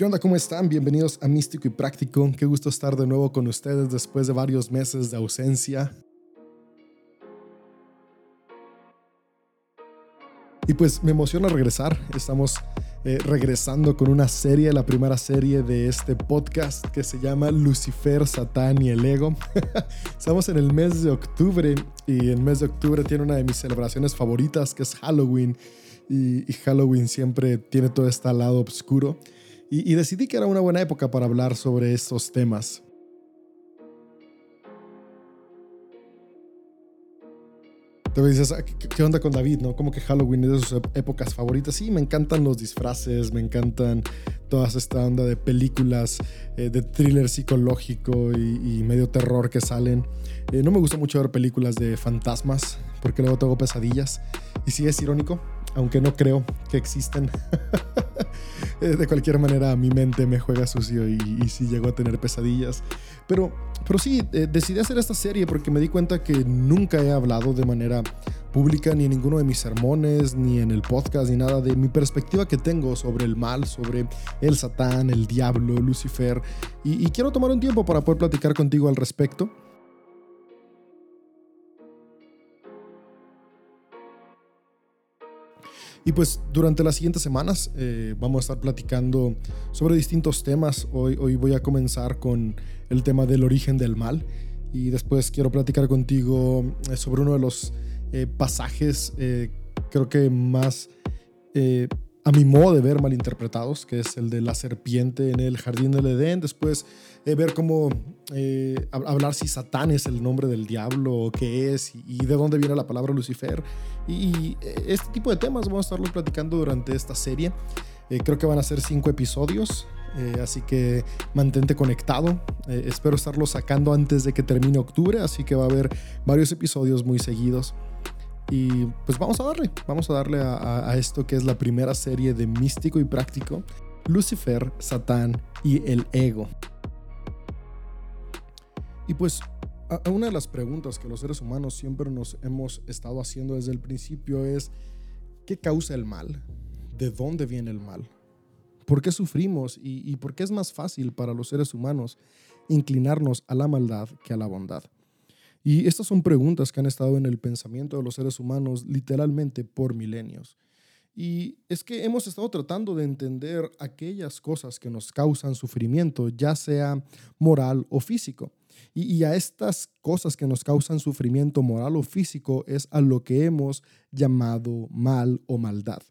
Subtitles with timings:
[0.00, 0.18] ¿Qué onda?
[0.18, 0.66] ¿Cómo están?
[0.66, 2.32] Bienvenidos a Místico y Práctico.
[2.34, 5.94] Qué gusto estar de nuevo con ustedes después de varios meses de ausencia.
[10.66, 12.00] Y pues me emociona regresar.
[12.16, 12.54] Estamos
[13.04, 18.26] eh, regresando con una serie, la primera serie de este podcast que se llama Lucifer,
[18.26, 19.36] Satán y el Ego.
[20.18, 21.74] Estamos en el mes de octubre
[22.06, 25.58] y el mes de octubre tiene una de mis celebraciones favoritas que es Halloween.
[26.08, 29.18] Y, y Halloween siempre tiene todo este lado oscuro
[29.70, 32.82] y, decidí que era una buena época para hablar sobre estos temas.
[38.12, 38.52] Te dices,
[38.96, 39.60] ¿qué onda con David?
[39.60, 39.76] ¿No?
[39.76, 41.76] Como que Halloween es de sus épocas favoritas.
[41.76, 44.02] Sí, me encantan los disfraces, me encantan
[44.48, 46.18] toda esta onda de películas
[46.56, 50.04] eh, de thriller psicológico y, medio terror que salen.
[50.50, 54.20] Eh, no me gusta mucho ver películas de fantasmas porque luego tengo pesadillas.
[54.66, 55.40] Y sí es irónico,
[55.74, 57.30] aunque no creo que existen.
[58.82, 62.18] Eh, de cualquier manera, mi mente me juega sucio y, y sí llego a tener
[62.18, 62.82] pesadillas.
[63.26, 63.52] Pero,
[63.86, 67.52] pero sí, eh, decidí hacer esta serie porque me di cuenta que nunca he hablado
[67.52, 68.02] de manera
[68.52, 71.88] pública ni en ninguno de mis sermones, ni en el podcast, ni nada de mi
[71.88, 74.08] perspectiva que tengo sobre el mal, sobre
[74.40, 76.40] el Satán, el diablo, Lucifer.
[76.82, 79.50] y quiero tomar un tiempo para poder platicar contigo al respecto.
[86.04, 89.36] Y pues durante las siguientes semanas eh, vamos a estar platicando
[89.72, 90.88] sobre distintos temas.
[90.92, 92.56] Hoy, hoy voy a comenzar con
[92.88, 94.24] el tema del origen del mal
[94.72, 97.72] y después quiero platicar contigo eh, sobre uno de los
[98.12, 99.12] eh, pasajes
[99.90, 100.88] creo que más
[102.24, 105.90] a mi modo de ver malinterpretados, que es el de la serpiente en el jardín
[105.90, 106.40] del Edén.
[106.40, 106.86] Después
[107.26, 107.90] eh, ver cómo
[108.32, 112.58] eh, hablar si Satán es el nombre del diablo o qué es y, de dónde
[112.58, 113.62] viene la palabra Lucifer.
[114.08, 117.52] Y, eh, este tipo de temas vamos a estarlo platicando durante esta serie.
[118.24, 119.86] creo que van a ser cinco episodios,
[120.42, 121.04] así que
[121.34, 122.40] mantente conectado.
[122.66, 125.88] espero estarlo sacando antes de que termine octubre, así que va a haber
[126.26, 127.74] varios episodios muy seguidos.
[128.50, 132.34] Y pues vamos a darle, vamos a darle a, esto que es la primera serie
[132.34, 133.62] de místico y práctico,
[134.08, 136.48] Lucifer, Satán y el ego.
[139.10, 139.40] Y pues
[140.08, 143.80] una de las preguntas que los seres humanos siempre nos hemos estado haciendo desde el
[143.80, 144.70] principio es,
[145.46, 146.44] ¿qué causa el mal?
[146.96, 148.08] ¿De dónde viene el mal?
[148.86, 152.18] ¿Por qué sufrimos y, por qué es más fácil para los seres humanos
[152.68, 154.84] inclinarnos a la maldad que a la bondad?
[155.64, 159.64] Y estas son preguntas que han estado en el pensamiento de los seres humanos literalmente
[159.64, 160.56] por milenios.
[161.16, 166.54] Y es que hemos estado tratando de entender aquellas cosas que nos causan sufrimiento, ya
[166.54, 167.04] sea
[167.40, 168.52] moral o físico.
[168.94, 173.44] Y, a estas cosas que nos causan sufrimiento moral o físico es a lo que
[173.44, 176.02] hemos llamado mal o maldad.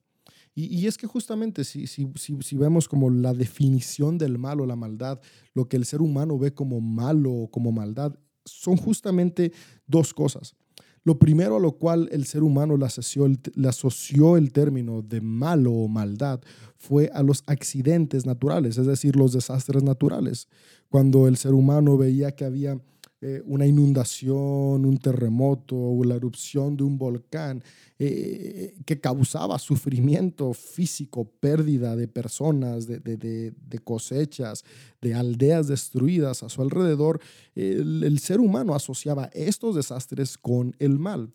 [0.55, 4.75] Y, es que justamente si, si, si, vemos como la definición del mal o la
[4.75, 5.21] maldad,
[5.53, 8.13] lo que el ser humano ve como malo o como maldad,
[8.45, 9.53] son justamente
[9.87, 10.55] dos cosas.
[11.03, 15.21] Lo primero a lo cual el ser humano le asoció, el, asoció el término de
[15.21, 16.41] malo o maldad
[16.77, 20.47] fue a los accidentes naturales, es decir, los desastres naturales.
[20.89, 22.79] Cuando el ser humano veía que había
[23.21, 27.61] eh, una inundación, un terremoto o la erupción de un volcán
[27.97, 33.53] eh, que causaba sufrimiento físico, pérdida de personas, de,
[33.83, 34.63] cosechas,
[35.01, 37.19] de aldeas destruidas a su alrededor,
[37.55, 41.33] el ser humano asociaba estos desastres con el mal.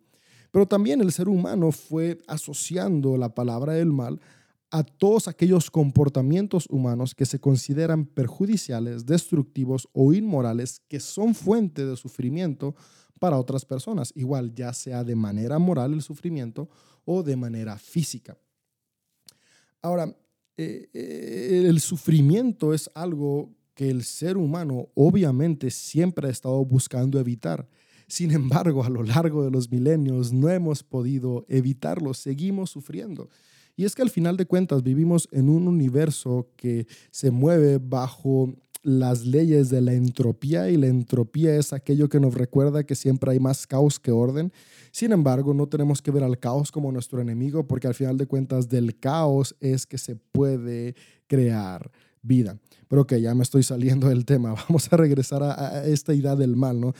[0.55, 4.21] Pero también el ser humano fue asociando la palabra del mal
[4.75, 11.87] a todos aquellos comportamientos humanos que se consideran perjudiciales, destructivos o inmorales que son fuente
[11.87, 12.75] de sufrimiento
[13.21, 16.69] para otras personas, igual ya sea de manera moral el sufrimiento
[17.05, 18.37] o de manera física.
[19.81, 20.13] Ahora,
[20.57, 27.21] eh, eh, el sufrimiento es algo que el ser humano obviamente siempre ha estado buscando
[27.21, 27.69] evitar.
[28.09, 33.31] Sin embargo, a lo largo de los milenios no hemos podido evitarlo, seguimos sufriendo.
[33.77, 38.55] Y es que al final de cuentas vivimos en un universo que se mueve bajo
[38.85, 43.33] las leyes de la entropía y la entropía es aquello que nos recuerda que siempre
[43.33, 44.53] hay más caos que orden.
[44.91, 48.27] Sin embargo, no tenemos que ver al caos como nuestro enemigo porque al final de
[48.27, 50.95] cuentas del caos es que se puede
[51.27, 51.91] crear
[52.25, 52.59] vida.
[52.89, 54.55] Pero que ya me estoy saliendo del tema.
[54.69, 56.95] Vamos a regresar a, esta idea del mal, ¿no?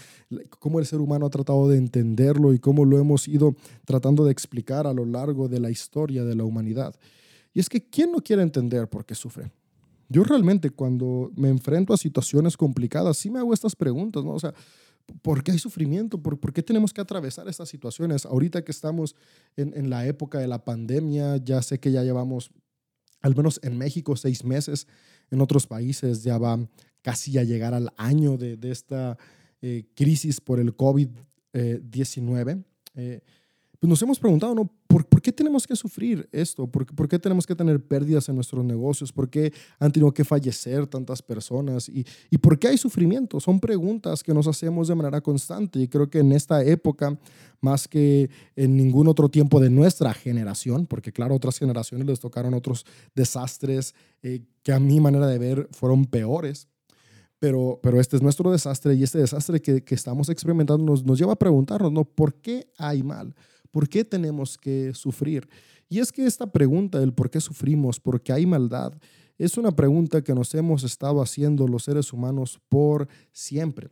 [0.61, 4.33] Cómo el ser humano ha tratado de entenderlo y cómo lo hemos ido tratando de
[4.33, 6.95] explicar a lo largo de la historia de la humanidad.
[7.53, 9.51] Y es que, ¿quién no quiere entender por qué sufre?
[10.09, 14.33] Yo realmente cuando me enfrento a situaciones complicadas, sí me hago estas preguntas, ¿no?
[14.33, 14.53] O sea,
[15.23, 16.23] ¿por qué hay sufrimiento?
[16.23, 18.27] ¿Por, qué tenemos que atravesar estas situaciones?
[18.27, 19.17] Ahorita que estamos
[19.57, 22.51] en, en la época de la pandemia, ya sé que ya llevamos,
[23.23, 24.87] al menos en México, seis meses
[25.35, 26.59] en otros países ya va
[27.03, 29.19] casi a llegar al año de, esta
[29.61, 32.65] eh, crisis por el COVID-19.
[32.97, 33.21] Eh,
[33.79, 34.71] pues nos hemos preguntado, ¿no?
[35.03, 36.69] ¿Por, qué tenemos que sufrir esto?
[36.69, 39.13] ¿Por, ¿Por, qué tenemos que tener pérdidas en nuestros negocios?
[39.13, 41.89] ¿Por qué han tenido que fallecer tantas personas?
[41.89, 43.41] ¿Y, ¿Y por qué hay sufrimiento?
[43.41, 47.19] Son preguntas que nos hacemos de manera constante y creo que en esta época,
[47.61, 52.55] más que en ningún otro tiempo de nuestra generación, porque claro, otras generaciones les tocaron
[52.55, 52.87] otros
[53.17, 56.69] desastres eh, que a mi manera de ver fueron peores.
[57.41, 61.19] Pero, pero, este es nuestro desastre y este desastre que, que estamos experimentando nos, nos,
[61.19, 62.05] lleva a preguntarnos, ¿no?
[62.05, 63.35] ¿Por qué hay mal?
[63.75, 65.49] ¿Por qué tenemos que sufrir?
[65.89, 68.93] Y es que esta pregunta del por qué sufrimos, por qué hay maldad,
[69.37, 73.91] es una pregunta que nos hemos estado haciendo los seres humanos por siempre.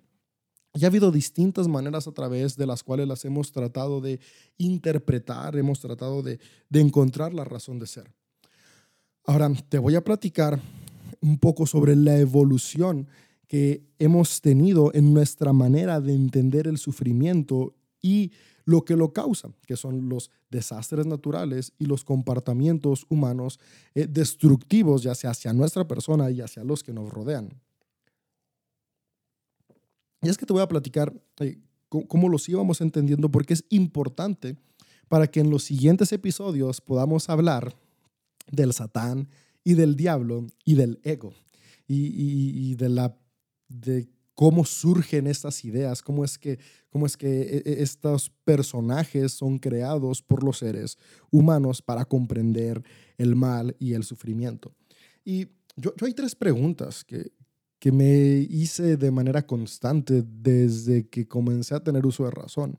[0.72, 4.20] Y ha habido distintas maneras a través de las cuales las hemos tratado de
[4.56, 6.38] interpretar, hemos tratado de,
[6.68, 8.14] de encontrar la razón de ser.
[9.24, 10.62] Ahora, te voy a platicar
[11.20, 13.08] un poco sobre la evolución
[13.48, 18.30] que hemos tenido en nuestra manera de entender el sufrimiento y
[18.64, 23.58] lo que lo causa, que son los desastres naturales y los comportamientos humanos
[23.94, 27.48] eh, destructivos, ya sea hacia nuestra persona y hacia los que nos rodean.
[30.22, 34.56] Y es que te voy a platicar eh, cómo los íbamos entendiendo, porque es importante
[35.08, 37.76] para que en los siguientes episodios podamos hablar
[38.50, 39.28] del Satán
[39.64, 41.34] y del diablo y del ego
[41.86, 43.16] y, y de la
[43.68, 46.58] de cómo surgen estas ideas, cómo es que,
[46.90, 50.96] cómo es que e, e, estos personajes son creados por los seres
[51.30, 52.82] humanos para comprender
[53.18, 54.72] el mal y el sufrimiento.
[55.24, 57.32] Y yo, yo hay tres preguntas que,
[57.78, 62.78] que me hice de manera constante desde que comencé a tener uso de razón.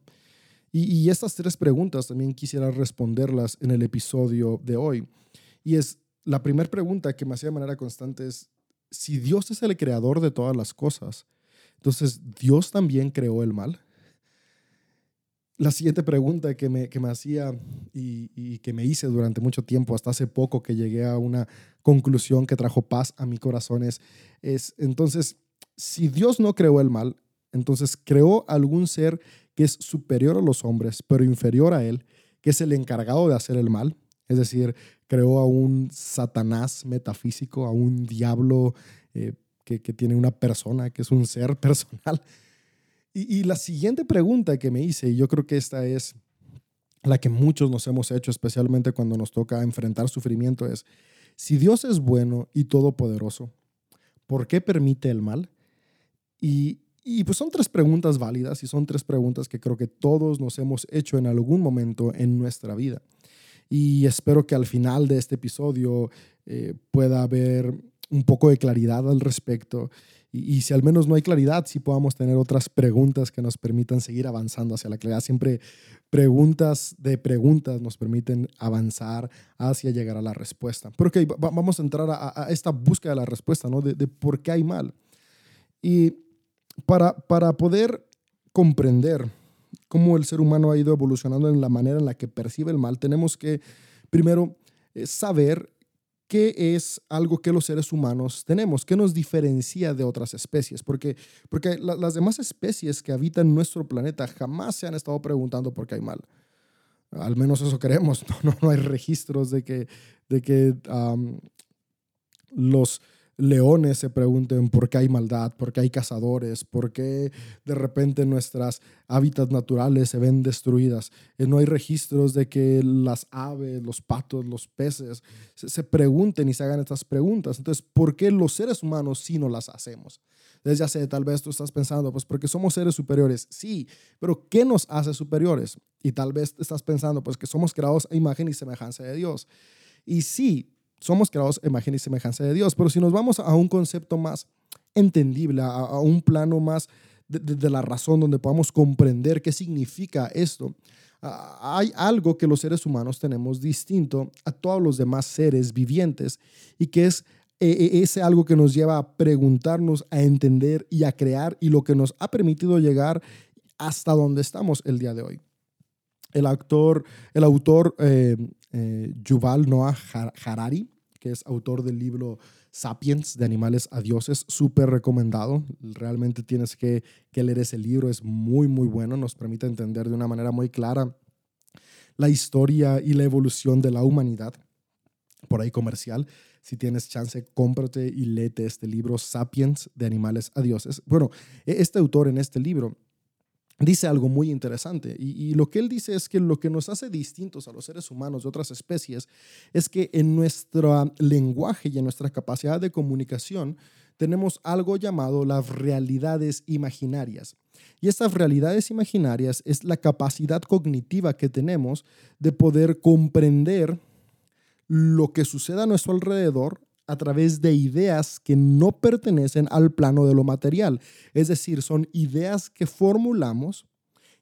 [0.71, 5.07] Y, y, estas tres preguntas también quisiera responderlas en el episodio de hoy.
[5.63, 8.49] Y es, la primera pregunta que me hacía de manera constante es,
[8.89, 11.27] si Dios es el creador de todas las cosas,
[11.83, 13.81] entonces, ¿Dios también creó el mal?
[15.57, 17.53] La siguiente pregunta que me, que me hacía
[17.91, 21.45] y, que me hice durante mucho tiempo, hasta hace poco que llegué a una
[21.81, 23.99] conclusión que trajo paz a mi corazón, es,
[24.41, 25.35] es entonces,
[25.75, 27.17] si Dios no creó el mal,
[27.51, 29.19] entonces creó algún ser
[29.53, 32.05] que es superior a los hombres, pero inferior a él,
[32.39, 33.97] que es el encargado de hacer el mal.
[34.29, 34.73] Es decir,
[35.07, 38.73] creó a un Satanás metafísico, a un diablo
[39.13, 39.33] eh,
[39.63, 42.21] que, tiene una persona, que es un ser personal.
[43.13, 46.15] Y, la siguiente pregunta que me hice, y yo creo que esta es
[47.03, 50.85] la que muchos nos hemos hecho, especialmente cuando nos toca enfrentar sufrimiento, es,
[51.35, 53.51] si Dios es bueno y todopoderoso,
[54.25, 55.49] ¿por qué permite el mal?
[56.39, 56.79] Y,
[57.25, 60.87] pues son tres preguntas válidas y son tres preguntas que creo que todos nos hemos
[60.89, 63.01] hecho en algún momento en nuestra vida.
[63.69, 66.09] Y espero que al final de este episodio
[66.45, 67.73] eh, pueda haber
[68.13, 69.89] un poco de claridad al respecto.
[70.31, 74.01] Y, si al menos no hay claridad, si podamos tener otras preguntas que nos permitan
[74.01, 75.21] seguir avanzando hacia la claridad.
[75.21, 75.59] Siempre
[76.09, 80.91] preguntas de preguntas nos permiten avanzar hacia llegar a la respuesta.
[80.95, 83.81] Pero vamos a entrar a, esta búsqueda de la respuesta, ¿no?
[83.81, 84.93] De, por qué hay mal.
[85.81, 86.13] Y
[86.85, 88.07] para, para poder
[88.51, 89.29] comprender
[89.87, 92.77] cómo el ser humano ha ido evolucionando en la manera en la que percibe el
[92.77, 93.61] mal, tenemos que
[94.09, 94.55] primero
[94.95, 95.72] eh, saber
[96.33, 101.15] qué es algo que los seres humanos tenemos, qué nos diferencia de otras especies, porque,
[101.47, 105.93] porque las demás especies que habitan nuestro planeta jamás se han estado preguntando por qué
[105.93, 106.19] hay mal.
[107.11, 109.87] Al menos eso creemos, no, no, no hay registros de que,
[110.27, 110.73] de que
[112.49, 112.99] los
[113.37, 117.31] leones se pregunten por qué hay maldad, por qué hay cazadores, por qué
[117.65, 121.11] de repente nuestras hábitats naturales se ven destruidas.
[121.37, 125.23] Eh, no hay registros de que las aves, los patos, los peces
[125.55, 127.57] se, pregunten y se hagan estas preguntas.
[127.57, 130.21] Entonces, ¿por qué los seres humanos sí no las hacemos?
[130.57, 133.47] Entonces, ya sé, tal vez tú estás pensando, pues porque somos seres superiores.
[133.49, 133.87] Sí,
[134.19, 135.77] pero ¿qué nos hace superiores?
[136.01, 139.47] Y tal vez estás pensando, pues que somos creados a imagen y semejanza de Dios.
[140.05, 140.72] Y sí,
[141.03, 142.75] somos creados a imagen y semejanza de Dios.
[142.75, 144.47] Pero si nos vamos a un concepto más
[144.95, 146.87] entendible, a, un plano más
[147.27, 150.73] de, la razón donde podamos comprender qué significa esto,
[151.21, 156.39] hay algo que los seres humanos tenemos distinto a todos los demás seres vivientes
[156.77, 157.25] y que es
[157.59, 161.69] e, e, ese algo que nos lleva a preguntarnos, a entender y a crear y
[161.69, 163.21] lo que nos ha permitido llegar
[163.77, 165.39] hasta donde estamos el día de hoy.
[166.33, 168.35] El, actor, el autor eh,
[168.71, 169.95] eh, Yuval Noah
[170.43, 170.92] Harari
[171.23, 172.37] que es autor del libro
[172.69, 175.63] Sapiens, de animales a dioses, súper recomendado.
[175.79, 177.01] Realmente tienes que,
[177.31, 181.15] leer ese libro, es muy, muy bueno, nos permite entender de una manera muy clara
[182.17, 184.53] la historia y la evolución de la humanidad.
[185.47, 186.27] por ahí comercial.
[186.61, 191.01] Si tienes chance, cómprate y léete este libro, Sapiens, de animales a dioses.
[191.05, 191.29] Bueno,
[191.65, 192.97] e-, este autor en este libro
[193.79, 197.09] dice algo muy interesante y, lo que él dice es que lo que nos hace
[197.09, 199.27] distintos a los seres humanos de otras especies
[199.73, 203.77] es que en nuestro lenguaje y en nuestra capacidad de comunicación
[204.17, 207.55] tenemos algo llamado las realidades imaginarias.
[207.99, 212.05] Y estas realidades imaginarias es la capacidad cognitiva que tenemos
[212.39, 213.99] de poder comprender
[214.87, 220.25] lo que sucede a nuestro alrededor a través de ideas que no pertenecen al plano
[220.25, 220.99] de lo material.
[221.33, 223.85] Es decir, son ideas que formulamos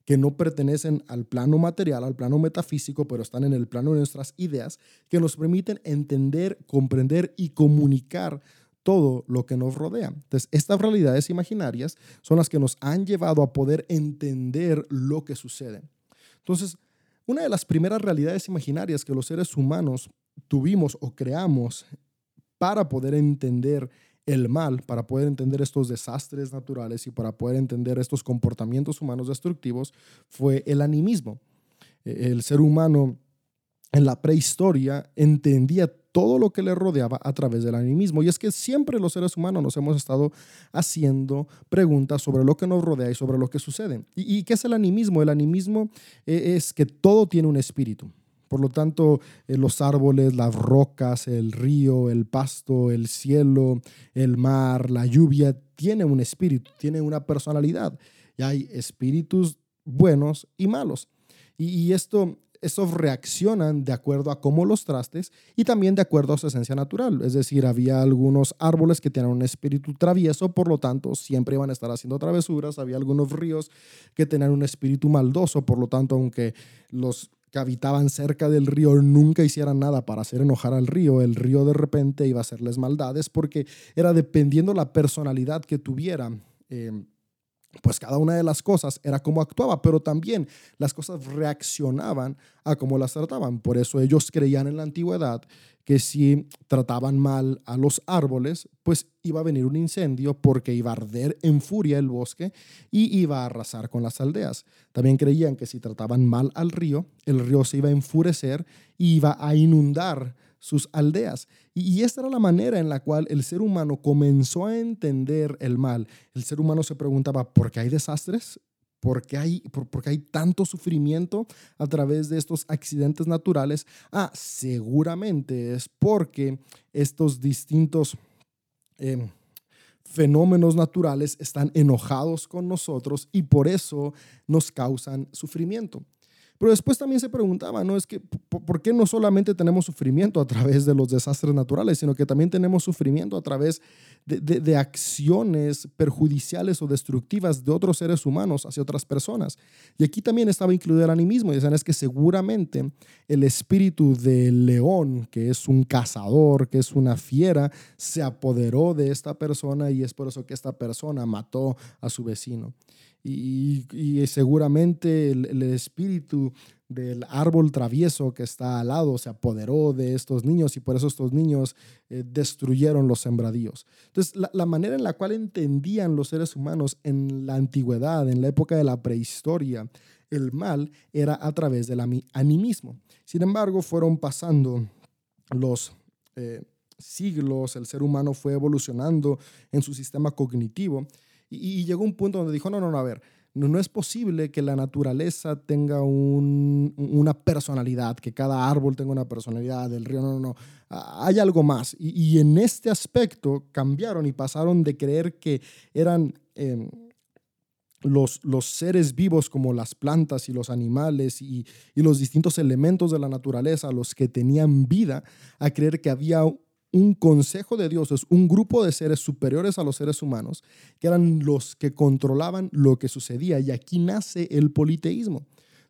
[0.06, 4.00] que no pertenecen al plano material, al plano metafísico, pero están en el plano de
[4.00, 8.42] nuestras ideas, que nos permiten entender, comprender y comunicar
[8.84, 10.08] todo lo que nos rodea.
[10.08, 15.36] Entonces, estas realidades imaginarias son las que nos han llevado a poder entender lo que
[15.36, 15.84] sucede.
[16.40, 16.78] Entonces,
[17.28, 20.10] una de las primeras realidades imaginarias que los seres humanos
[20.48, 21.86] tuvimos o creamos
[22.62, 23.90] para poder entender
[24.28, 29.30] el mal, para poder entender estos desastres naturales y para poder entender estos comportamientos humanos
[29.30, 29.96] destructivos,
[30.30, 31.40] fue el animismo.
[32.06, 33.18] E, el ser humano
[33.92, 38.22] en la prehistoria entendía todo lo que le rodeaba a través del animismo.
[38.22, 40.32] Y es que siempre los seres humanos nos hemos estado
[40.72, 44.06] haciendo preguntas sobre lo que nos rodea y sobre lo que sucede.
[44.14, 45.24] ¿Y, qué es el animismo?
[45.24, 45.90] El animismo
[46.28, 48.12] e, es que todo tiene un espíritu.
[48.52, 53.80] Por lo tanto, eh, los árboles, las rocas, el río, el pasto, el cielo,
[54.14, 57.98] el mar, la lluvia, tiene un espíritu, tiene una personalidad.
[58.36, 61.08] Y hay espíritus buenos y malos.
[61.56, 66.38] Y, esto, estos reaccionan de acuerdo a cómo los trastes y también de acuerdo a
[66.38, 67.22] su esencia natural.
[67.22, 71.70] Es decir, había algunos árboles que tenían un espíritu travieso, por lo tanto, siempre iban
[71.70, 72.80] a estar haciendo travesuras.
[72.80, 73.72] Había algunos ríos
[74.14, 76.54] que tenían un espíritu maldoso, por lo tanto, aunque
[76.90, 81.36] los que habitaban cerca del río nunca hicieran nada para hacer enojar al río, el
[81.36, 86.32] río de repente iba a hacerles maldades porque era dependiendo la personalidad que tuviera.
[86.70, 87.06] Em,
[87.82, 90.48] pues cada una de las cosas era como actuaba, pero también
[90.78, 93.60] las cosas reaccionaban a cómo las trataban.
[93.60, 95.42] Por eso ellos creían en la antigüedad
[95.86, 100.92] que si trataban mal a los árboles, pues iba a venir un incendio porque iba
[100.92, 102.54] a arder en furia el bosque
[102.92, 104.66] y iba a arrasar con las aldeas.
[104.92, 108.66] También creían que si trataban mal al río, el río se iba a enfurecer
[108.98, 111.50] y iba a inundar sus aldeas.
[111.74, 115.78] Y, esta era la manera en la cual el ser humano comenzó a entender el
[115.78, 116.08] mal.
[116.34, 118.60] El ser humano se preguntaba, ¿por qué hay desastres?
[119.00, 121.48] ¿Por qué hay, por, hay tanto sufrimiento
[121.80, 123.88] a través de estos accidentes naturales?
[124.12, 126.60] Ah, seguramente es porque
[126.94, 128.16] estos distintos...
[128.98, 129.28] Em,
[130.04, 134.14] fenómenos naturales están enojados con nosotros y por eso
[134.46, 136.04] nos causan sufrimiento.
[136.62, 137.98] Pero después también se preguntaba, ¿no?
[137.98, 142.14] Es que, ¿por qué no solamente tenemos sufrimiento a través de los desastres naturales, sino
[142.14, 143.82] que también tenemos sufrimiento a través
[144.28, 149.58] de, acciones perjudiciales o destructivas de otros seres humanos hacia otras personas?
[149.98, 151.52] Y aquí también estaba incluido el animismo.
[151.52, 152.92] Y decían, es que seguramente
[153.28, 159.10] el espíritu del león, que es un cazador, que es una fiera, se apoderó de
[159.10, 162.76] esta persona y es por eso que esta persona mató a su vecino
[163.24, 166.54] y, seguramente el, espíritu
[166.90, 171.08] del árbol travieso que está al lado se apoderó de estos niños y por eso
[171.08, 171.76] estos niños
[172.10, 173.86] eh, destruyeron los sembradíos.
[174.08, 178.48] Entonces, la, manera en la cual entendían los seres humanos en la antigüedad, en la
[178.48, 179.90] época de la prehistoria,
[180.30, 182.00] el mal era a través del
[182.34, 182.98] animismo.
[183.26, 184.88] Sin embargo, fueron pasando
[185.52, 185.94] los
[186.36, 186.64] eh,
[186.98, 189.40] siglos, el ser humano fue evolucionando
[189.72, 191.06] en su sistema cognitivo
[191.52, 193.22] y, llegó un punto donde dijo, no, no, no, a ver,
[193.54, 199.28] no, no es posible que la naturaleza tenga una personalidad, que cada árbol tenga una
[199.28, 200.56] personalidad, el río, no, no, no,
[200.90, 201.96] hay algo más.
[202.00, 205.62] Y, en este aspecto cambiaron y pasaron de creer que
[205.94, 206.34] eran...
[206.56, 206.90] Em,
[208.04, 213.12] los, los, seres vivos como las plantas y los animales y, y, los distintos elementos
[213.12, 215.24] de la naturaleza, los que tenían vida,
[215.60, 216.42] a creer que había
[216.92, 220.64] un consejo de dioses, un grupo de seres superiores a los seres humanos,
[221.00, 223.60] que eran los que controlaban lo que sucedía.
[223.60, 225.46] Y aquí nace el politeísmo.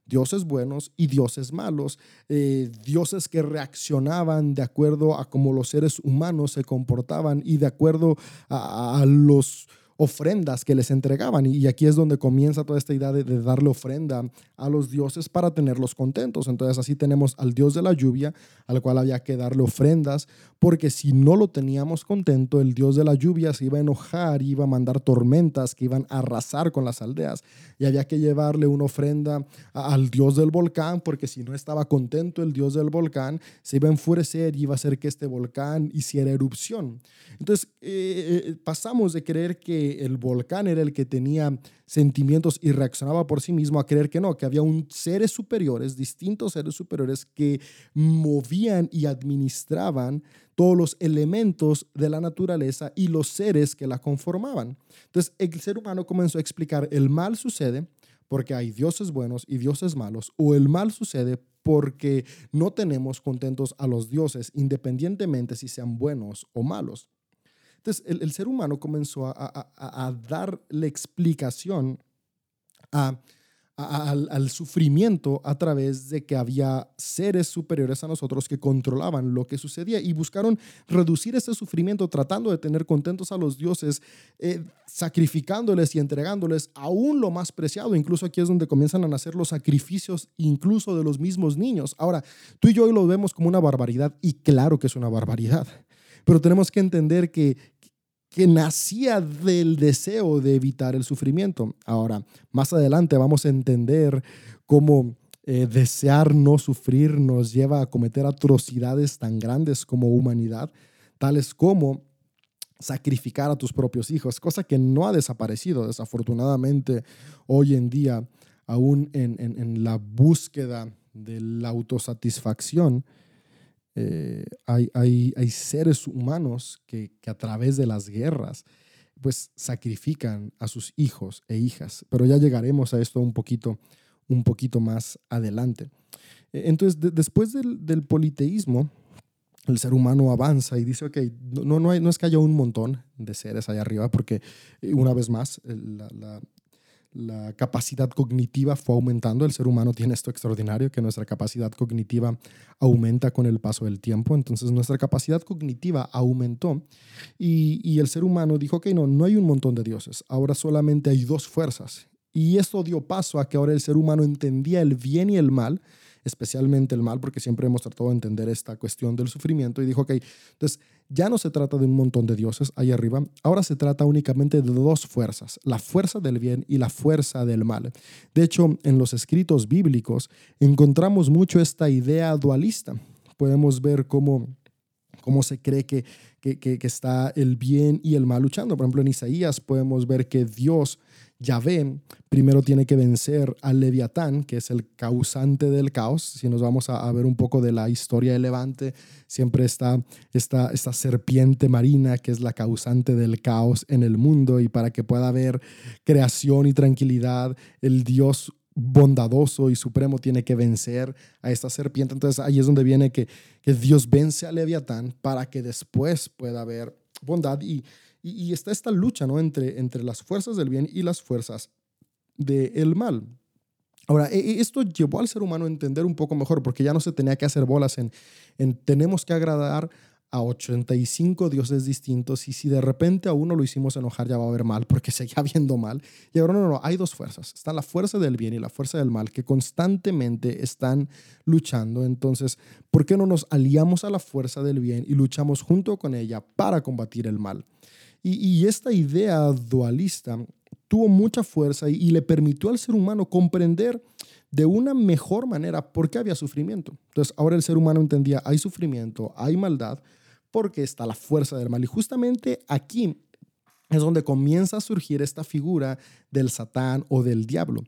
[0.06, 6.00] Dioses buenos y dioses malos, eh, dioses que reaccionaban de acuerdo a cómo los seres
[6.00, 8.18] humanos se comportaban y de acuerdo
[8.50, 9.70] a, los
[10.02, 11.46] ofrendas que les entregaban.
[11.46, 14.24] Y aquí es donde comienza toda esta idea de, darle ofrenda
[14.58, 16.48] a los dioses para tenerlos contentos.
[16.48, 18.34] Entonces así tenemos al dios de la lluvia,
[18.66, 20.28] al cual había que darle ofrendas,
[20.58, 24.42] porque si no lo teníamos contento, el dios de la lluvia se iba a enojar,
[24.42, 27.44] iba a mandar tormentas que iban a arrasar con las aldeas.
[27.78, 32.42] Y había que llevarle una ofrenda al dios del volcán, porque si no estaba contento
[32.42, 35.92] el dios del volcán, se iba a enfurecer y iba a hacer que este volcán
[35.94, 37.00] hiciera erupción.
[37.40, 42.72] Entonces eh, eh, pasamos de creer que el volcán era el que tenía sentimientos y
[42.72, 46.76] reaccionaba por sí mismo a creer que no, que había un seres superiores, distintos seres
[46.76, 47.60] superiores que
[47.94, 50.24] movían y administraban
[50.56, 54.78] todos los elementos de la naturaleza y los seres que la conformaban.
[55.06, 57.88] Entonces el ser humano comenzó a explicar el mal sucede
[58.28, 63.76] porque hay dioses buenos y dioses malos, o el mal sucede porque no tenemos contentos
[63.78, 67.10] a los dioses, independientemente si sean buenos o malos.
[67.84, 71.98] Entonces, el, ser humano comenzó a, darle explicación
[72.92, 79.58] al, sufrimiento a través de que había seres superiores a nosotros que controlaban lo que
[79.58, 84.04] sucedía y buscaron reducir ese sufrimiento tratando de tener contentos a los dioses,
[84.38, 87.96] eh, sacrificándoles y entregándoles aún lo más preciado.
[87.96, 91.96] Incluso aquí es donde comienzan a nacer los sacrificios incluso de los mismos niños.
[91.98, 92.24] Ahora,
[92.60, 95.66] tú y yo hoy lo vemos como una barbaridad y claro que es una barbaridad.
[96.26, 97.58] Pero tenemos que entender que,
[98.30, 101.76] que nacía del deseo de evitar el sufrimiento.
[101.86, 104.24] Ahora, más adelante vamos a entender
[104.66, 110.72] cómo eh, desear no sufrir nos lleva a cometer atrocidades tan grandes como humanidad,
[111.18, 112.04] tales como
[112.80, 117.04] sacrificar a tus propios hijos, cosa que no ha desaparecido desafortunadamente
[117.48, 118.28] hoy en día,
[118.66, 123.04] aún en, en la búsqueda de la autosatisfacción
[123.96, 128.64] eh, hay, hay, hay, seres humanos que, que, a través de las guerras
[129.20, 133.80] pues sacrifican a sus hijos e hijas, pero ya llegaremos a esto un poquito,
[134.28, 135.90] un poquito más adelante.
[136.52, 138.90] E, entonces, después del, del, politeísmo,
[139.68, 141.18] el ser humano avanza y dice, ok,
[141.64, 144.42] no, no, hay, no es que haya un montón de seres allá arriba, porque
[144.82, 146.42] eh, una vez más, la,
[147.14, 149.46] la capacidad cognitiva fue aumentando.
[149.46, 152.38] El ser humano tiene esto extraordinario, que nuestra capacidad cognitiva
[152.80, 154.36] aumenta con el paso del tiempo.
[154.36, 156.82] Entonces nuestra capacidad cognitiva aumentó
[157.38, 160.56] y, y el ser humano dijo, ok, no, no hay un montón de dioses, ahora
[160.56, 162.08] solamente hay dos fuerzas.
[162.34, 165.52] Y esto dio paso a que ahora el ser humano entendía el bien y el
[165.52, 165.82] mal
[166.24, 170.02] especialmente el mal, porque siempre hemos tratado de entender esta cuestión del sufrimiento y dijo,
[170.02, 170.12] ok,
[170.52, 170.80] entonces
[171.14, 174.62] ya no se trata de un montón de dioses ahí arriba, ahora se trata únicamente
[174.62, 177.92] de dos fuerzas, la fuerza del bien y la fuerza del mal.
[178.34, 182.94] De hecho, en los escritos bíblicos encontramos mucho esta idea dualista.
[183.38, 184.48] Podemos ver cómo,
[185.22, 186.06] cómo se cree que,
[186.40, 188.78] que, que está el bien y el mal luchando.
[188.78, 190.98] Por ejemplo, en Isaías podemos ver que Dios
[191.42, 192.00] Yahvé
[192.30, 196.22] primero tiene que vencer al Leviatán, que es el causante del caos.
[196.22, 198.94] Si nos vamos a, ver un poco de la historia de Levante,
[199.26, 200.02] siempre está
[200.32, 205.04] esta, serpiente marina que es la causante del caos en el mundo y para que
[205.04, 205.60] pueda haber
[206.04, 212.14] creación y tranquilidad, el Dios bondadoso y supremo tiene que vencer a esta serpiente.
[212.14, 213.28] Entonces ahí es donde viene que,
[213.62, 217.84] que Dios vence al Leviatán para que después pueda haber bondad y
[218.22, 219.40] y, está esta lucha ¿no?
[219.40, 221.70] entre, entre las fuerzas del bien y las fuerzas
[222.38, 223.24] del mal.
[224.08, 226.94] Ahora, e, e, esto llevó al ser humano a entender un poco mejor, porque ya
[226.94, 228.12] no se tenía que hacer bolas en,
[228.58, 229.90] en tenemos que agradar
[230.32, 234.46] a 85 dioses distintos y si de repente a uno lo hicimos enojar ya va
[234.46, 236.02] a haber mal porque seguía viendo mal.
[236.34, 237.54] Y ahora no, no, no, hay dos fuerzas.
[237.54, 241.10] Está la fuerza del bien y la fuerza del mal que constantemente están
[241.46, 242.06] luchando.
[242.06, 242.58] Entonces,
[242.90, 246.42] ¿por qué no nos aliamos a la fuerza del bien y luchamos junto con ella
[246.42, 247.66] para combatir el mal?
[248.24, 250.38] Y, esta idea dualista
[250.88, 254.02] tuvo mucha fuerza y, le permitió al ser humano comprender
[254.52, 256.98] de una mejor manera por qué había sufrimiento.
[257.08, 260.00] Entonces, ahora el ser humano entendía, hay sufrimiento, hay maldad,
[260.52, 261.84] porque está la fuerza del mal.
[261.84, 263.18] Y justamente aquí
[263.90, 265.98] es donde comienza a surgir esta figura
[266.30, 267.84] del Satán o del diablo,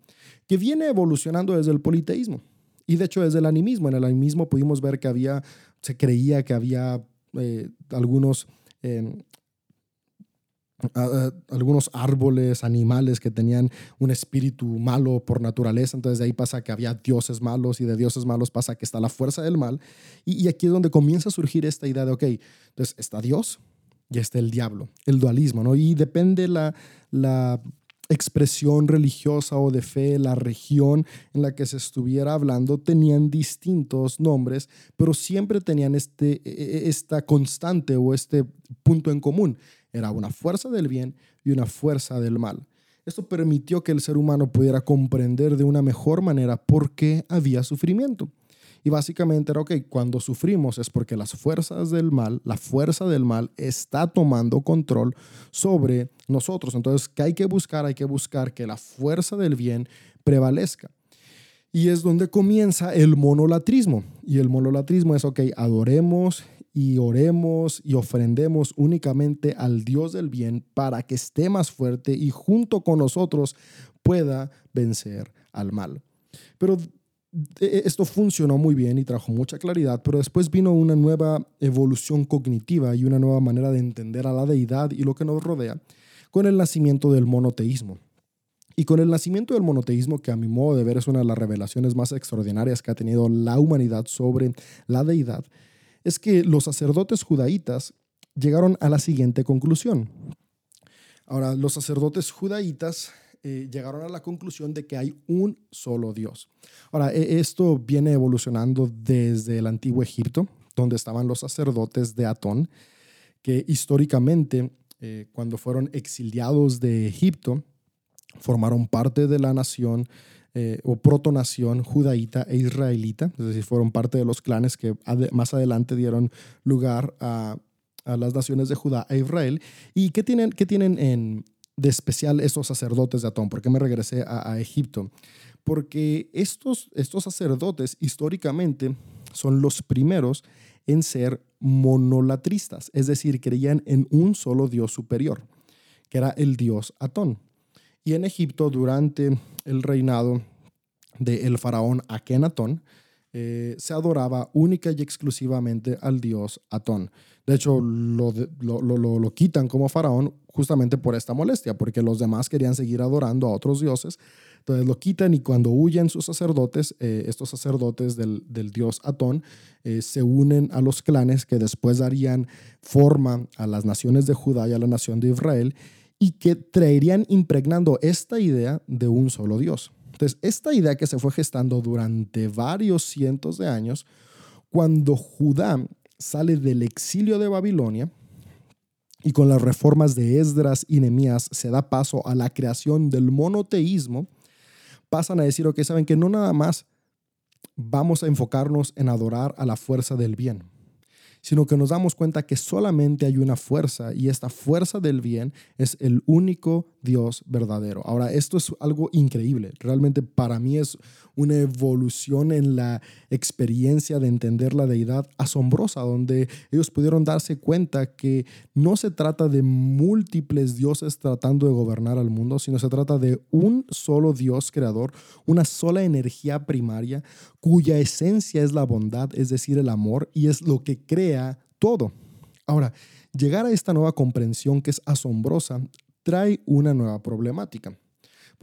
[0.47, 2.41] que viene evolucionando desde el politeísmo.
[2.85, 3.87] Y de hecho desde el animismo.
[3.87, 5.43] En el animismo pudimos ver que había,
[5.81, 7.01] se creía que había
[7.33, 8.47] eh, algunos
[8.81, 9.23] eh,
[11.49, 13.69] algunos árboles, animales que tenían
[13.99, 15.97] un espíritu malo por naturaleza.
[15.97, 18.99] Entonces de ahí pasa que había dioses malos y de dioses malos pasa que está
[18.99, 19.79] la fuerza del mal.
[20.25, 23.59] Y, aquí es donde comienza a surgir esta idea de, ok, entonces está Dios
[24.09, 25.75] y está el diablo, el dualismo, ¿no?
[25.75, 26.73] Y depende la,
[27.11, 27.61] la
[28.09, 34.19] expresión religiosa o de fe, la región en la que se estuviera hablando, tenían distintos
[34.19, 38.43] nombres, pero siempre tenían este, e, e, esta constante o este
[38.83, 39.57] punto en común
[39.93, 42.65] Era una fuerza del bien y una fuerza del mal.
[43.05, 47.63] Esto permitió que el ser humano pudiera comprender de una mejor manera por qué había
[47.63, 48.29] sufrimiento.
[48.83, 53.23] Y básicamente era, ok, cuando sufrimos es porque las fuerzas del mal, la fuerza del
[53.23, 55.15] mal está tomando control
[55.51, 56.75] sobre nosotros.
[56.75, 57.85] Entonces, ¿qué hay que buscar?
[57.85, 59.87] Hay que buscar que la fuerza del bien
[60.23, 60.91] prevalezca.
[61.71, 64.03] Y es donde comienza el monolatrismo.
[64.21, 70.65] Y el monolatrismo es, ok, adoremos y oremos y ofrendemos únicamente al Dios del bien
[70.73, 73.55] para que esté más fuerte y junto con nosotros
[74.01, 76.01] pueda vencer al mal.
[76.57, 76.77] Pero
[77.59, 82.25] e, esto funcionó muy bien y trajo mucha claridad, pero después vino una nueva evolución
[82.25, 85.79] cognitiva y una nueva manera de entender a la deidad y lo que nos rodea
[86.31, 87.99] con el nacimiento del monoteísmo.
[88.75, 91.25] Y con el nacimiento del monoteísmo, que a mi modo de ver es una de
[91.25, 94.51] las revelaciones más extraordinarias que ha tenido la humanidad sobre
[94.87, 95.45] la deidad,
[96.03, 97.93] es que los sacerdotes judaítas
[98.35, 100.09] llegaron a la siguiente conclusión.
[101.25, 103.11] Ahora, los sacerdotes judaítas
[103.43, 106.49] eh, llegaron a la conclusión de que hay un solo Dios.
[106.91, 112.69] Ahora, e, esto viene evolucionando desde el antiguo Egipto, donde estaban los sacerdotes de Atón,
[113.41, 117.63] que históricamente, eh, cuando fueron exiliados de Egipto,
[118.39, 120.07] formaron parte de la nación
[120.55, 124.95] eh, o protonación judaíta e israelita, es decir, fueron parte de los clanes que
[125.31, 126.31] más adelante dieron
[126.63, 127.57] lugar a,
[128.05, 129.61] las naciones de Judá e Israel.
[129.95, 133.49] ¿Y qué tienen, qué tienen en, de especial estos sacerdotes de Atón?
[133.49, 135.09] ¿Por qué me regresé a, Egipto?
[135.63, 138.95] Porque estos, estos sacerdotes históricamente
[139.31, 140.43] son los primeros
[140.85, 145.47] en ser monolatristas, es decir, creían en un solo Dios superior,
[146.09, 147.39] que era el Dios Atón.
[148.03, 150.41] Y en Egipto, durante el reinado
[151.19, 152.83] del faraón Akenatón,
[153.31, 157.09] eh, se adoraba única y exclusivamente al dios Atón.
[157.47, 162.75] De hecho, lo, lo, quitan como faraón justamente por esta molestia, porque los demás querían
[162.75, 164.19] seguir adorando a otros dioses.
[164.59, 169.43] Entonces lo quitan y cuando huyen sus sacerdotes, eh, estos sacerdotes del, dios Atón,
[169.83, 172.47] eh, se unen a los clanes que después darían
[172.81, 175.75] forma a las naciones de Judá y a la nación de Israel
[176.19, 179.91] y que traerían impregnando esta idea de un solo Dios.
[180.11, 184.05] Entonces, esta idea que se fue gestando durante varios cientos de años,
[184.69, 185.85] cuando Judá
[186.17, 188.09] sale del exilio de Babilonia
[189.23, 193.31] y con las reformas de Esdras y Nemías se da paso a la creación del
[193.31, 194.27] monoteísmo,
[195.09, 196.85] pasan a decir, ok, saben que no nada más
[197.75, 200.63] vamos a enfocarnos en adorar a la fuerza del bien,
[201.43, 205.53] sino que nos damos cuenta que solamente hay una fuerza y esta fuerza del bien
[205.77, 208.01] es el único Dios verdadero.
[208.05, 209.73] Ahora, esto es algo increíble.
[209.79, 210.97] Realmente para mí es
[211.35, 218.15] una evolución en la experiencia de entender la deidad asombrosa, donde ellos pudieron darse cuenta
[218.15, 223.17] que no se trata de múltiples dioses tratando de gobernar al mundo, sino se trata
[223.17, 225.11] de un solo Dios creador,
[225.45, 227.23] una sola energía primaria
[227.59, 232.11] cuya esencia es la bondad, es decir, el amor, y es lo que crea todo.
[232.65, 232.93] Ahora,
[233.37, 235.81] llegar a esta nueva comprensión que es asombrosa
[236.23, 237.97] trae una nueva problemática.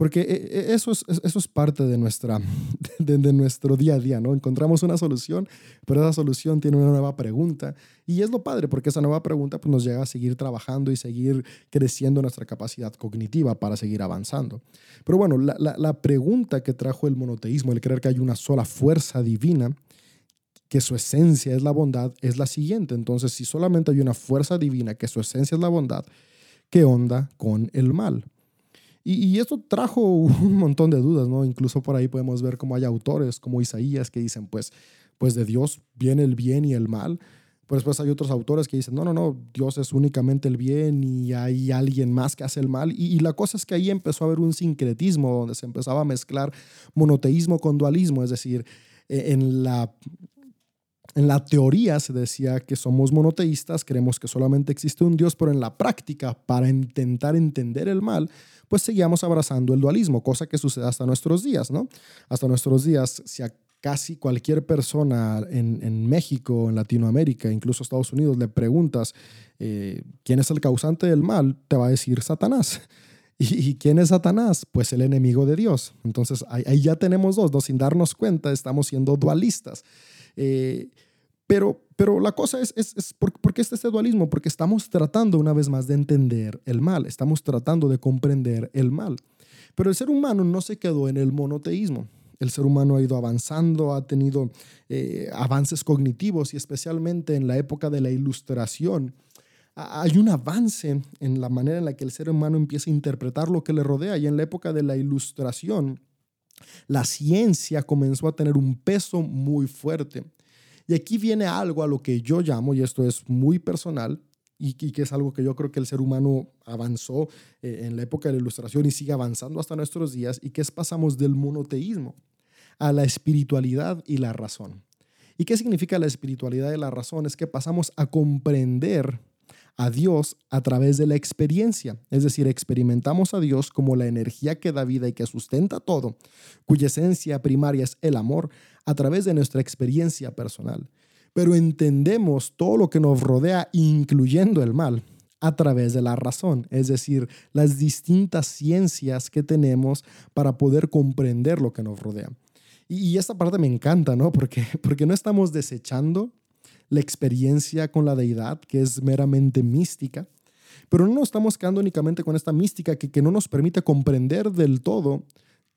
[0.01, 2.39] Porque eh, eh, eso es, eso es parte de, nuestra,
[2.97, 4.33] de, nuestro día a día, ¿no?
[4.33, 5.47] Encontramos una solución,
[5.85, 7.75] pero esa solución tiene una nueva pregunta.
[8.07, 10.97] Y es lo padre, porque esa nueva pregunta pues, nos llega a seguir trabajando y
[10.97, 14.61] seguir creciendo nuestra capacidad cognitiva para seguir avanzando.
[15.03, 18.35] Pero bueno, la, la, la pregunta que trajo el monoteísmo, el creer que hay una
[18.35, 19.75] sola fuerza divina,
[20.67, 22.95] que su esencia es la bondad, es la siguiente.
[22.95, 26.05] Entonces, si solamente hay una fuerza divina, que su esencia es la bondad,
[26.71, 28.25] ¿qué onda con el mal?
[29.03, 31.45] Y, esto trajo un montón de dudas, ¿no?
[31.45, 34.71] Incluso por ahí podemos ver cómo hay autores como Isaías que dicen, pues,
[35.17, 37.19] pues de Dios viene el bien y el mal.
[37.67, 41.03] Pero después hay otros autores que dicen, no, no, no, Dios es únicamente el bien
[41.03, 42.91] y hay alguien más que hace el mal.
[42.91, 46.01] Y, y la cosa es que ahí empezó a haber un sincretismo donde se empezaba
[46.01, 46.51] a mezclar
[46.93, 48.65] monoteísmo con dualismo, es decir,
[49.07, 49.93] e, en la
[51.15, 55.51] en la teoría se decía que somos monoteístas, creemos que solamente existe un Dios, pero
[55.51, 58.29] en la práctica, para intentar entender el mal,
[58.67, 61.89] pues seguíamos abrazando el dualismo, cosa que sucede hasta nuestros días, ¿no?
[62.29, 68.37] Hasta nuestros días, si a casi cualquier persona en, México, en Latinoamérica, incluso Estados Unidos,
[68.37, 69.13] le preguntas
[69.59, 72.81] eh, quién es el causante del mal, te va a decir Satanás.
[73.39, 74.67] ¿Y, quién es Satanás?
[74.71, 75.95] Pues el enemigo de Dios.
[76.03, 79.83] Entonces ahí, ya tenemos dos, dos, sin darnos cuenta, estamos siendo dualistas.
[80.35, 80.89] Eh,
[81.47, 84.29] pero, pero la cosa es, es, es ¿por, qué está este dualismo?
[84.29, 88.91] Porque estamos tratando una vez más de entender el mal, estamos tratando de comprender el
[88.91, 89.17] mal.
[89.75, 92.07] Pero el ser humano no se quedó en el monoteísmo.
[92.39, 94.51] El ser humano ha ido avanzando, ha tenido
[94.89, 99.13] eh, avances cognitivos y especialmente en la época de la ilustración
[99.75, 103.49] hay un avance en la manera en la que el ser humano empieza a interpretar
[103.49, 104.17] lo que le rodea.
[104.17, 106.01] Y en la época de la ilustración,
[106.87, 110.23] la ciencia comenzó a tener un peso muy fuerte.
[110.87, 114.21] Y aquí viene algo a lo que yo llamo, y esto es muy personal,
[114.57, 117.29] y, que es algo que yo creo que el ser humano avanzó
[117.61, 120.61] eh, en la época de la ilustración y sigue avanzando hasta nuestros días, y que
[120.61, 122.15] es pasamos del monoteísmo
[122.77, 124.83] a la espiritualidad y la razón.
[125.37, 127.25] ¿Y qué significa la espiritualidad y la razón?
[127.25, 129.19] Es que pasamos a comprender
[129.77, 131.97] a Dios a través de la experiencia.
[132.09, 136.17] Es decir, experimentamos a Dios como la energía que da vida y que sustenta todo,
[136.65, 138.49] cuya esencia primaria es el amor,
[138.85, 140.89] a través de nuestra experiencia personal.
[141.33, 145.03] Pero entendemos todo lo que nos rodea, incluyendo el mal,
[145.39, 150.05] a través de la razón, es decir, las distintas ciencias que tenemos
[150.35, 152.29] para poder comprender lo que nos rodea.
[152.87, 154.31] Y, esta parte me encanta, ¿no?
[154.31, 156.31] Porque, porque no estamos desechando
[156.91, 160.27] la experiencia con la deidad, que es meramente mística,
[160.89, 164.51] pero no nos estamos quedando únicamente con esta mística que, que no nos permite comprender
[164.51, 165.23] del todo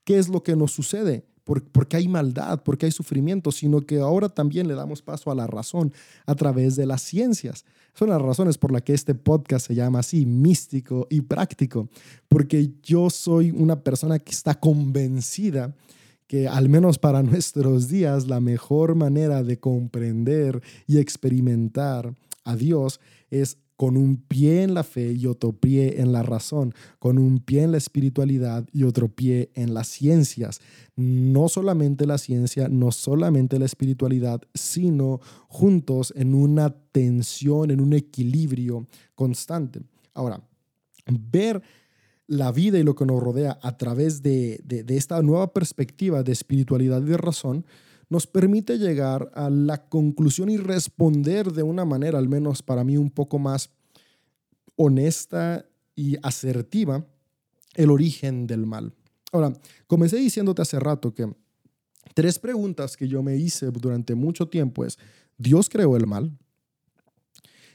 [0.02, 4.00] qué es lo que nos sucede, por, porque hay maldad, porque hay sufrimiento, sino que
[4.00, 5.92] ahora también le damos paso a la razón
[6.26, 7.64] a través de las ciencias.
[7.94, 11.88] Son las razones por las que este podcast se llama así, místico y práctico,
[12.26, 15.76] porque yo soy una persona que está convencida
[16.26, 23.00] que al menos para nuestros días la mejor manera de comprender y experimentar a Dios
[23.30, 27.40] es con un pie en la fe y otro pie en la razón, con un
[27.40, 30.60] pie en la espiritualidad y otro pie en las ciencias.
[30.94, 37.94] No solamente la ciencia, no solamente la espiritualidad, sino juntos en una tensión, en un
[37.94, 39.80] equilibrio constante.
[40.14, 40.40] Ahora,
[41.06, 41.60] ver
[42.26, 47.02] la vida y lo que nos rodea a través de, esta nueva perspectiva de espiritualidad
[47.02, 47.66] y de razón,
[48.08, 52.96] nos permite llegar a la conclusión y responder de una manera, al menos para mí,
[52.96, 53.70] un poco más
[54.76, 57.06] honesta y asertiva,
[57.74, 58.94] el origen del mal.
[59.32, 59.52] Ahora,
[59.86, 61.32] comencé diciéndote hace rato que
[62.14, 64.98] tres preguntas que yo me hice durante mucho tiempo es,
[65.38, 66.38] ¿Dios creó el mal?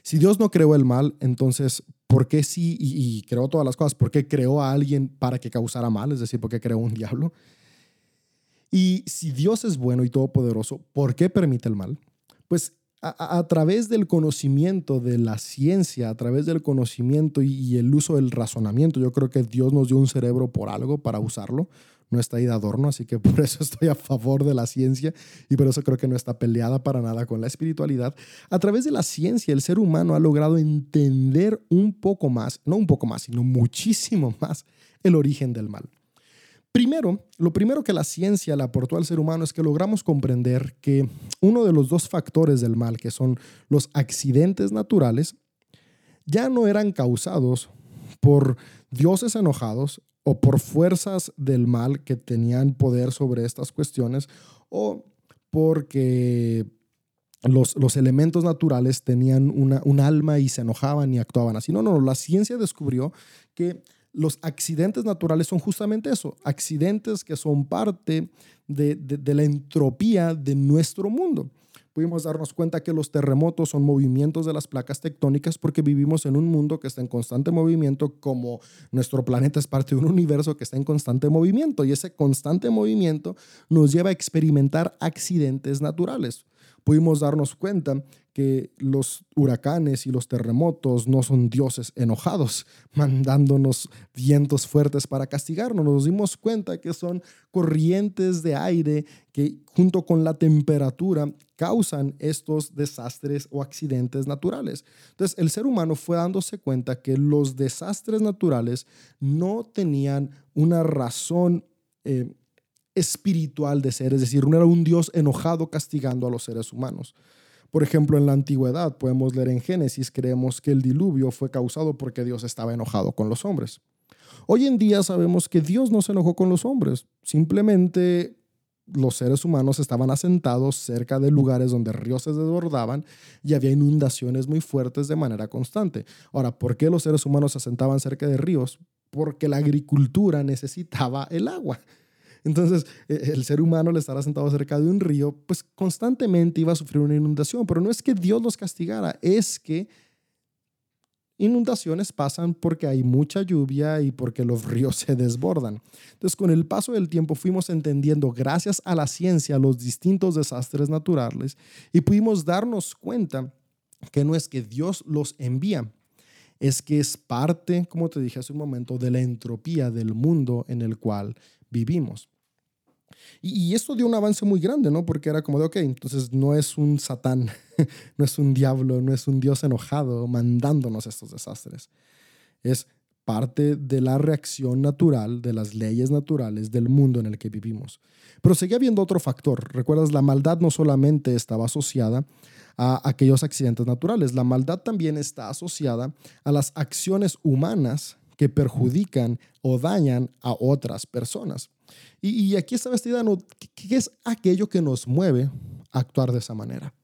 [0.02, 3.94] Si Dios no creó el mal, entonces, ¿por qué sí y, creó todas las cosas?
[3.94, 6.10] ¿Por qué creó a alguien para que causara mal?
[6.10, 7.32] Es decir, ¿por qué creó un diablo?
[8.72, 11.98] Y si Dios es bueno y todopoderoso, ¿por qué permite el mal?
[12.48, 18.16] Pues a, través del conocimiento de la ciencia, a través del conocimiento y, el uso
[18.16, 21.68] del razonamiento, yo creo que Dios nos dio un cerebro por algo para usarlo
[22.10, 25.14] no está ahí de adorno, así que por eso estoy a favor de la ciencia
[25.48, 28.14] y por eso creo que no está peleada para nada con la espiritualidad.
[28.50, 32.76] A través de la ciencia, el ser humano ha logrado entender un poco más, no
[32.76, 34.66] un poco más, sino muchísimo más
[35.02, 35.88] el origen del mal.
[36.72, 40.76] Primero, lo primero que la ciencia le aportó al ser humano es que logramos comprender
[40.80, 41.08] que
[41.40, 45.34] uno de los dos factores del mal, que son los accidentes naturales,
[46.26, 47.70] ya no eran causados
[48.20, 48.56] por
[48.90, 54.28] dioses enojados o por fuerzas del mal que tenían poder sobre estas cuestiones
[54.68, 55.04] o
[55.50, 56.64] porque
[57.42, 61.72] los, los elementos naturales tenían una, un alma y se enojaban y actuaban así.
[61.72, 63.12] No, no, la ciencia descubrió
[63.54, 68.30] que los accidentes naturales son justamente eso, accidentes que son parte
[68.68, 71.50] de, de la entropía de nuestro mundo
[72.00, 76.34] pudimos darnos cuenta que los terremotos son movimientos de las placas tectónicas porque vivimos en
[76.34, 78.60] un mundo que está en constante movimiento, como
[78.90, 82.70] nuestro planeta es parte de un universo que está en constante movimiento y ese constante
[82.70, 83.36] movimiento
[83.68, 86.46] nos lleva a experimentar accidentes naturales
[86.84, 94.66] pudimos darnos cuenta que los huracanes y los terremotos no son dioses enojados, mandándonos vientos
[94.66, 95.84] fuertes para castigarnos.
[95.84, 102.74] Nos dimos cuenta que son corrientes de aire que junto con la temperatura causan estos
[102.74, 104.84] desastres o accidentes naturales.
[105.10, 108.86] Entonces el ser humano fue dándose cuenta que los desastres naturales
[109.18, 111.64] no tenían una razón
[112.04, 112.32] eh,
[112.94, 117.14] espiritual de ser, es decir, no era un Dios enojado castigando a los seres humanos.
[117.70, 121.96] Por ejemplo, en la antigüedad podemos leer en Génesis, creemos que el diluvio fue causado
[121.96, 123.80] porque Dios estaba enojado con los hombres.
[124.46, 128.36] Hoy en día sabemos que Dios no se enojó con los hombres, simplemente
[128.94, 133.04] los seres humanos estaban asentados cerca de lugares donde ríos se desbordaban
[133.42, 136.04] y había inundaciones muy fuertes de manera constante.
[136.32, 138.78] Ahora, ¿por qué los seres humanos se asentaban cerca de ríos?
[139.10, 141.80] Porque la agricultura necesitaba el agua.
[142.44, 146.72] Entonces, e, el ser humano, al estar sentado cerca de un río, pues constantemente iba
[146.72, 147.66] a sufrir una inundación.
[147.66, 149.88] Pero no es que Dios los castigara, es que
[151.40, 155.80] inundaciones pasan porque hay mucha lluvia y porque los ríos se desbordan.
[156.12, 160.90] Entonces, con el paso del tiempo fuimos entendiendo, gracias a la ciencia, los distintos desastres
[160.90, 161.56] naturales
[161.92, 163.52] y pudimos darnos cuenta
[164.12, 165.90] que no es que Dios los envía,
[166.58, 170.66] es que es parte, como te dije hace un momento, de la entropía del mundo
[170.68, 171.34] en el cual
[171.70, 172.28] vivimos.
[173.40, 175.04] Y, esto dio un avance muy grande, ¿no?
[175.04, 177.50] Porque era como de, ok, entonces no es un satán,
[178.16, 181.88] no es un diablo, no es un Dios enojado mandándonos estos desastres.
[182.62, 182.86] Es
[183.24, 188.00] parte de la reacción natural, de las leyes naturales del mundo en el que vivimos.
[188.42, 189.72] Pero seguía habiendo otro factor.
[189.72, 192.24] Recuerdas, la maldad no solamente estaba asociada
[192.76, 199.38] a aquellos accidentes naturales, la maldad también está asociada a las acciones humanas que perjudican
[199.60, 201.68] o dañan a otras personas.
[202.22, 203.22] Y, aquí está vestida,
[203.74, 205.50] ¿qué es aquello que nos mueve
[205.92, 206.94] a actuar de esa manera?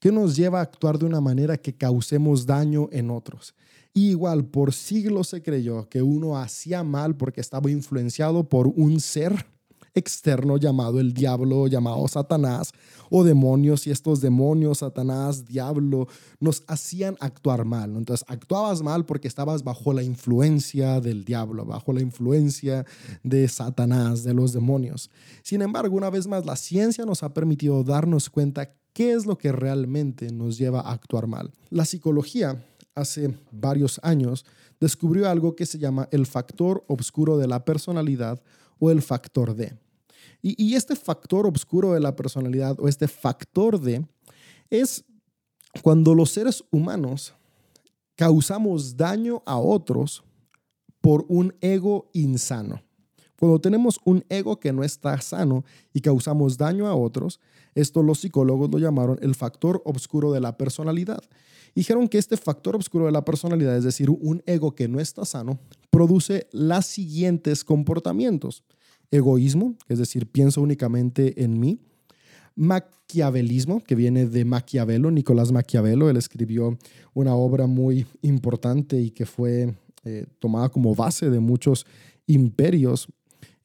[0.00, 3.54] ¿Qué nos lleva a actuar de una manera que causemos daño en otros?
[3.94, 9.46] igual, por siglos se creyó que uno hacía mal porque estaba influenciado por un ser
[9.94, 12.72] externo llamado el diablo, llamado Satanás,
[13.10, 16.08] o demonios, y estos demonios, Satanás, diablo,
[16.40, 17.96] nos hacían actuar mal.
[17.96, 22.84] Entonces, actuabas mal porque estabas bajo la influencia del diablo, bajo la influencia
[23.22, 25.10] de Satanás, de los demonios.
[25.42, 29.38] Sin embargo, una vez más, la ciencia nos ha permitido darnos cuenta qué es lo
[29.38, 31.52] que realmente nos lleva a actuar mal.
[31.70, 32.62] La psicología
[32.98, 34.44] hace varios años,
[34.80, 38.42] descubrió algo que se llama el factor oscuro de la personalidad
[38.78, 39.76] o el factor D.
[40.40, 44.06] Y, este factor oscuro de la personalidad o este factor D
[44.70, 45.04] es
[45.82, 47.34] cuando los seres humanos
[48.14, 50.22] causamos daño a otros
[51.00, 52.80] por un ego insano.
[53.38, 57.40] Cuando tenemos un ego que no está sano y causamos daño a otros,
[57.74, 61.22] esto los psicólogos lo llamaron el factor oscuro de la personalidad.
[61.74, 65.24] Dijeron que este factor oscuro de la personalidad, es decir, un ego que no está
[65.24, 65.58] sano,
[65.90, 68.64] produce las siguientes comportamientos.
[69.10, 71.80] Egoísmo, es decir, pienso únicamente en mí.
[72.56, 76.10] Maquiavelismo, que viene de Maquiavelo, Nicolás Maquiavelo.
[76.10, 76.76] Él escribió
[77.14, 81.86] una obra muy importante y que fue eh, tomada como base de muchos
[82.26, 83.08] imperios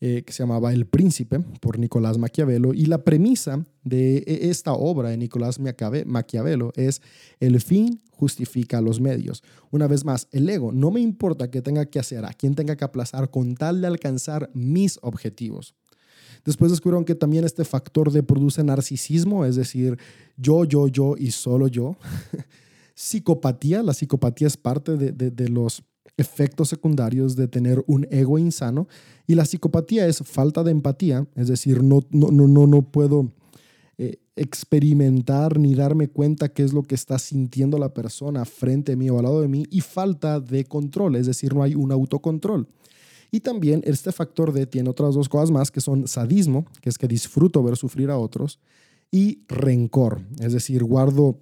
[0.06, 2.74] eh, que se llamaba El Príncipe por Nicolás Maquiavelo.
[2.74, 7.02] Y la premisa de e, esta obra de Nicolás Maquiavelo es
[7.40, 9.44] el fin justifica los medios.
[9.72, 12.76] Una vez más, el ego no me importa qué tenga que hacer, a quién tenga
[12.76, 15.74] que aplazar con tal de alcanzar mis objetivos.
[16.44, 19.98] Después descubrieron que también este factor de produce narcisismo, es decir,
[20.36, 21.96] yo, yo, yo y solo yo.
[22.94, 25.82] Psicopatía, la psicopatía es parte de, de los
[26.18, 28.88] efectos secundarios de tener un ego insano
[29.26, 33.32] y la psicopatía es falta de empatía, es decir, no, no, no, no, puedo
[33.98, 38.96] eh, experimentar ni darme cuenta qué es lo que está sintiendo la persona frente a
[38.96, 41.92] mí o al lado de mí y falta de control, es decir, no hay un
[41.92, 42.68] autocontrol.
[43.32, 47.00] Y también este factor D tiene otras dos cosas más que son sadismo, que es
[47.00, 48.60] que disfruto ver sufrir a otros,
[49.10, 51.40] y rencor, es decir, guardo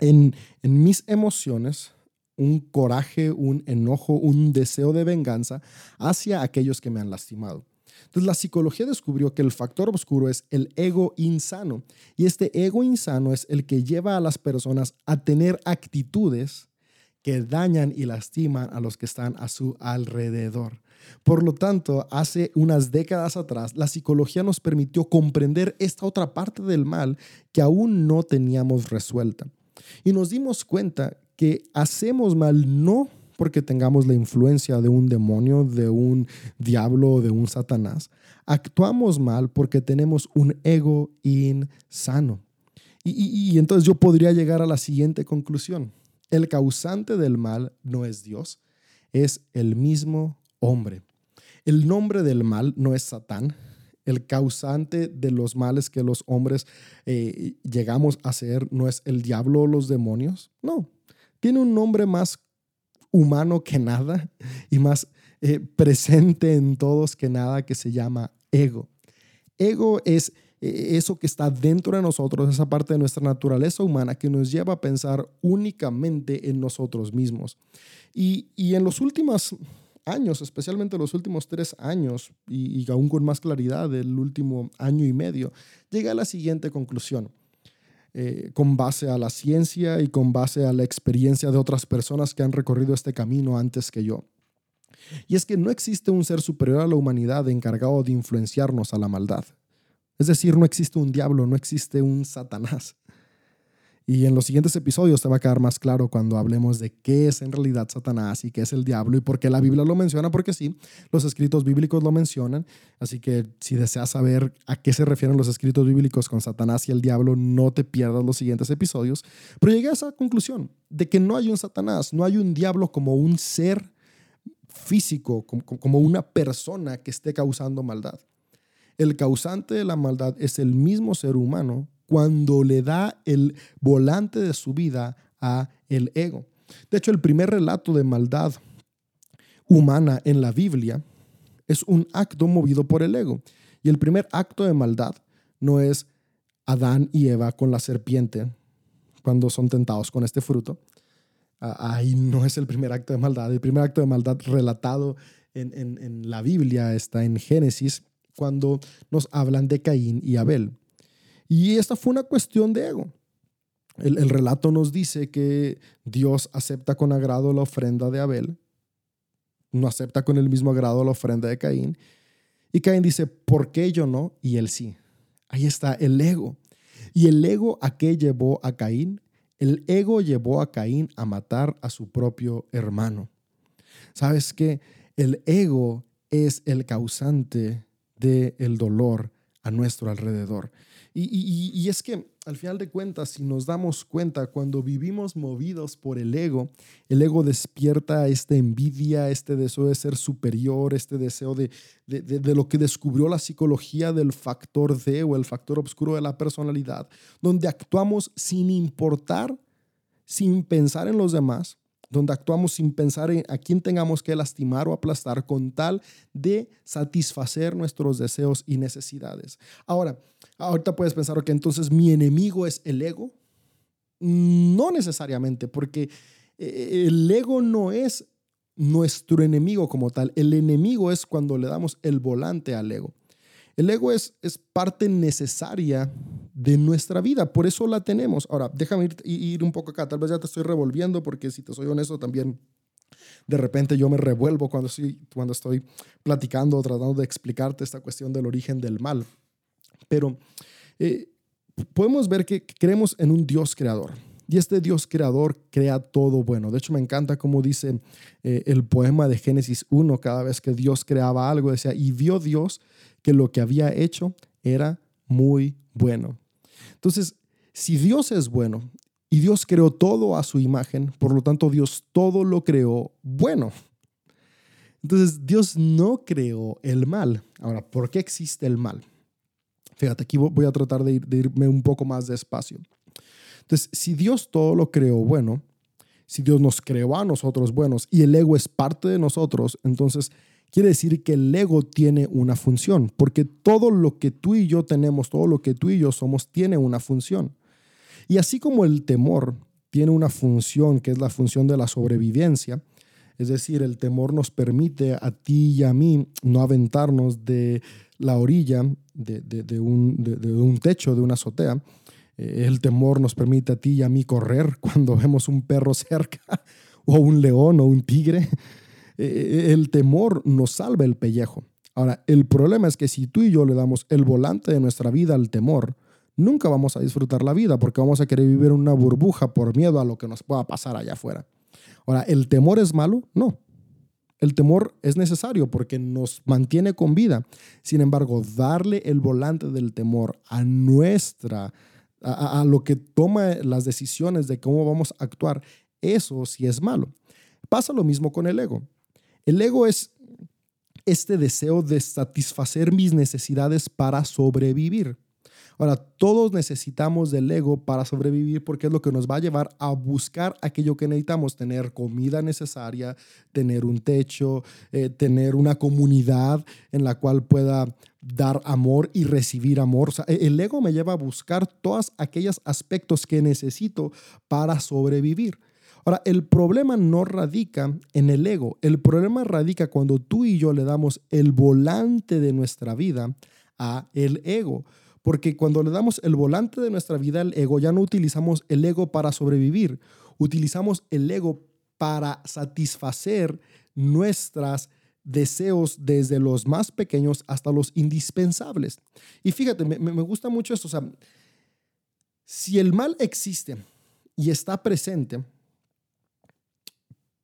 [0.00, 1.92] en, en mis emociones
[2.38, 5.60] un coraje, un enojo, un deseo de venganza
[5.98, 7.64] hacia aquellos que me han lastimado.
[8.04, 11.82] Entonces la psicología descubrió que el factor oscuro es el ego insano
[12.16, 16.68] y este ego insano es el que lleva a las personas a tener actitudes
[17.22, 20.80] que dañan y lastiman a los que están a su alrededor.
[21.22, 26.62] Por lo tanto, hace unas décadas atrás, la psicología nos permitió comprender esta otra parte
[26.62, 27.18] del mal
[27.52, 29.46] que aún no teníamos resuelta.
[30.04, 35.62] Y nos dimos cuenta que hacemos mal no porque tengamos la influencia de un demonio,
[35.62, 36.26] de un
[36.58, 38.10] diablo, de un satanás.
[38.44, 42.40] Actuamos mal porque tenemos un ego insano.
[43.04, 45.92] Y, y, entonces yo podría llegar a la siguiente conclusión.
[46.28, 48.58] El causante del mal no es Dios,
[49.12, 51.02] es el mismo hombre.
[51.64, 53.54] El nombre del mal no es Satán.
[54.04, 56.66] El causante de los males que los hombres
[57.06, 60.50] eh, llegamos a ser no es el diablo o los demonios.
[60.62, 60.88] No,
[61.40, 62.38] tiene un nombre más
[63.10, 64.28] humano que nada
[64.70, 65.08] y más
[65.40, 68.88] eh, presente en todos que nada que se llama ego.
[69.56, 74.14] Ego es eh, eso que está dentro de nosotros, esa parte de nuestra naturaleza humana
[74.14, 77.56] que nos lleva a pensar únicamente en nosotros mismos.
[78.12, 79.54] Y, en los últimos
[80.04, 85.04] años, especialmente los últimos tres años, y, y aún con más claridad del último año
[85.04, 85.52] y medio,
[85.90, 87.30] llegué a la siguiente conclusión.
[88.20, 92.34] Eh, con base a la ciencia y con base a la experiencia de otras personas
[92.34, 94.24] que han recorrido este camino antes que yo.
[95.28, 98.98] Y es que no existe un ser superior a la humanidad encargado de influenciarnos a
[98.98, 99.44] la maldad.
[100.18, 102.96] Es decir, no existe un diablo, no existe un Satanás.
[104.10, 107.28] Y en los siguientes episodios te va a quedar más claro cuando hablemos de qué
[107.28, 109.94] es en realidad Satanás y qué es el diablo y por qué la Biblia lo
[109.94, 110.78] menciona, porque sí,
[111.12, 112.64] los escritos bíblicos lo mencionan.
[113.00, 116.92] Así que si deseas saber a qué se refieren los escritos bíblicos con Satanás y
[116.92, 119.26] el diablo, no te pierdas los siguientes episodios.
[119.60, 122.90] Pero llegué a esa conclusión de que no hay un Satanás, no hay un diablo
[122.90, 123.92] como un ser
[124.68, 128.18] físico, como, una persona que esté causando maldad.
[128.96, 134.40] El causante de la maldad es el mismo ser humano cuando le da el volante
[134.40, 136.46] de su vida a el ego.
[136.90, 138.54] De hecho, el primer relato de maldad
[139.68, 141.04] humana en la Biblia
[141.66, 143.42] es un acto movido por el ego.
[143.82, 145.14] Y el primer acto de maldad
[145.60, 146.06] no es
[146.64, 148.50] Adán y Eva con la serpiente
[149.22, 150.80] cuando son tentados con este fruto.
[151.60, 153.52] Ahí no es el primer acto de maldad.
[153.52, 155.16] El primer acto de maldad relatado
[155.52, 158.02] en, en la Biblia está en Génesis,
[158.34, 158.80] cuando
[159.10, 160.78] nos hablan de Caín y Abel.
[161.48, 163.12] Y esta fue una cuestión de ego.
[163.96, 168.56] El, relato nos dice que Dios acepta con agrado la ofrenda de Abel,
[169.72, 171.98] no acepta con el mismo agrado la ofrenda de Caín.
[172.72, 174.34] Y Caín dice, ¿por qué yo no?
[174.40, 174.96] Y él sí.
[175.48, 176.56] Ahí está el ego.
[177.12, 179.20] ¿Y el ego a qué llevó a Caín?
[179.58, 183.28] El ego llevó a Caín a matar a su propio hermano.
[184.14, 184.80] ¿Sabes qué?
[185.16, 187.84] El ego es el causante
[188.16, 189.32] del dolor
[189.68, 190.72] a nuestro alrededor.
[191.14, 196.18] Y, es que al final de cuentas, si nos damos cuenta, cuando vivimos movidos por
[196.18, 196.70] el ego,
[197.08, 201.70] el ego despierta esta envidia, este deseo de ser superior, este deseo de,
[202.06, 206.38] de, lo que descubrió la psicología del factor D o el factor oscuro de la
[206.38, 207.08] personalidad,
[207.42, 209.58] donde actuamos sin importar,
[210.24, 211.78] sin pensar en los demás,
[212.10, 216.02] donde actuamos sin pensar en a quién tengamos que lastimar o aplastar con tal
[216.32, 219.58] de satisfacer nuestros deseos y necesidades.
[219.86, 220.18] Ahora,
[220.56, 223.32] ahorita puedes pensar, que entonces mi enemigo es el ego.
[224.20, 226.10] No necesariamente, porque
[226.56, 228.26] eh, el ego no es
[228.74, 230.32] nuestro enemigo como tal.
[230.36, 233.14] El enemigo es cuando le damos el volante al ego.
[233.78, 236.12] El ego es, es parte necesaria
[236.52, 238.44] de nuestra vida, por eso la tenemos.
[238.50, 241.62] Ahora, déjame ir, ir un poco acá, tal vez ya te estoy revolviendo, porque si
[241.62, 242.58] te soy honesto, también
[243.46, 245.80] de repente yo me revuelvo cuando estoy, cuando estoy
[246.24, 249.24] platicando o tratando de explicarte esta cuestión del origen del mal.
[250.08, 250.36] Pero
[250.98, 251.28] eh,
[251.94, 254.10] podemos ver que creemos en un Dios creador.
[254.48, 256.72] Y este Dios creador crea todo bueno.
[256.72, 258.00] De hecho, me encanta como dice
[258.42, 262.40] eh, el poema de Génesis 1, cada vez que Dios creaba algo, decía, y vio
[262.40, 262.80] Dios
[263.28, 266.38] que lo que había hecho era muy bueno.
[266.94, 267.34] Entonces,
[267.74, 268.90] si Dios es bueno
[269.28, 273.70] y Dios creó todo a su imagen, por lo tanto Dios todo lo creó bueno.
[275.02, 277.42] Entonces, Dios no creó el mal.
[277.60, 279.04] Ahora, ¿por qué existe el mal?
[279.96, 282.78] Fíjate, aquí voy a tratar de, irme un poco más despacio.
[283.60, 285.60] Entonces, si Dios todo lo creó bueno,
[286.24, 290.32] si Dios nos creó a nosotros buenos y el ego es parte de nosotros, entonces
[290.70, 294.84] quiere decir que el ego tiene una función, porque todo lo que tú y yo
[294.84, 297.54] tenemos, todo lo que tú y yo somos, tiene una función.
[298.28, 299.56] Y así como el temor
[299.90, 302.82] tiene una función, que es la función de la sobrevivencia,
[303.38, 307.82] es decir, el temor nos permite a ti y a mí no aventarnos de
[308.18, 308.82] la orilla
[309.14, 311.80] de, un, de un, techo, de una azotea.
[312.36, 315.94] Eh, el temor nos permite a ti y a mí correr cuando vemos un perro
[315.94, 316.40] cerca
[317.04, 318.48] o un león o un tigre.
[319.18, 321.64] Eh, el temor nos salva el pellejo.
[321.94, 325.10] Ahora, el problema es que si tú y yo le damos el volante de nuestra
[325.10, 325.96] vida al temor,
[326.36, 329.98] nunca vamos a disfrutar la vida porque vamos a querer vivir una burbuja por miedo
[330.00, 331.46] a lo que nos pueda pasar allá afuera.
[332.06, 333.22] Ahora, ¿el temor es malo?
[333.34, 333.58] No.
[334.38, 337.44] El temor es necesario porque nos mantiene con vida.
[337.82, 341.74] Sin embargo, darle el volante del temor a nuestra,
[342.22, 345.62] a lo que toma las decisiones de cómo vamos a actuar,
[346.00, 347.08] eso sí es malo.
[347.68, 348.82] Pasa lo mismo con el ego.
[349.48, 350.10] El ego es
[351.06, 355.16] este deseo de satisfacer mis necesidades para sobrevivir.
[355.78, 359.70] Ahora, todos necesitamos del ego para sobrevivir porque es lo que nos va a llevar
[359.78, 363.16] a buscar aquello que necesitamos, tener comida necesaria,
[363.50, 367.86] tener un techo, eh, tener una comunidad en la cual pueda
[368.20, 370.12] dar amor y recibir amor.
[370.26, 374.12] E-, el ego me lleva a buscar todos aquellos aspectos que necesito
[374.46, 375.58] para sobrevivir.
[376.08, 380.72] Ahora, el problema no radica en el ego, el problema radica cuando tú y yo
[380.72, 383.36] le damos el volante de nuestra vida
[383.78, 384.86] a el ego.
[385.20, 388.86] Porque cuando le damos el volante de nuestra vida al ego, ya no utilizamos el
[388.86, 390.00] ego para sobrevivir,
[390.38, 391.60] utilizamos el ego
[391.98, 393.60] para satisfacer
[393.94, 394.88] nuestros
[395.24, 398.98] deseos desde los más pequeños hasta los indispensables.
[399.42, 400.88] Y fíjate, me, me gusta mucho esto.
[400.88, 401.02] O sea,
[402.46, 403.76] si el mal existe,
[404.38, 405.42] y está presente,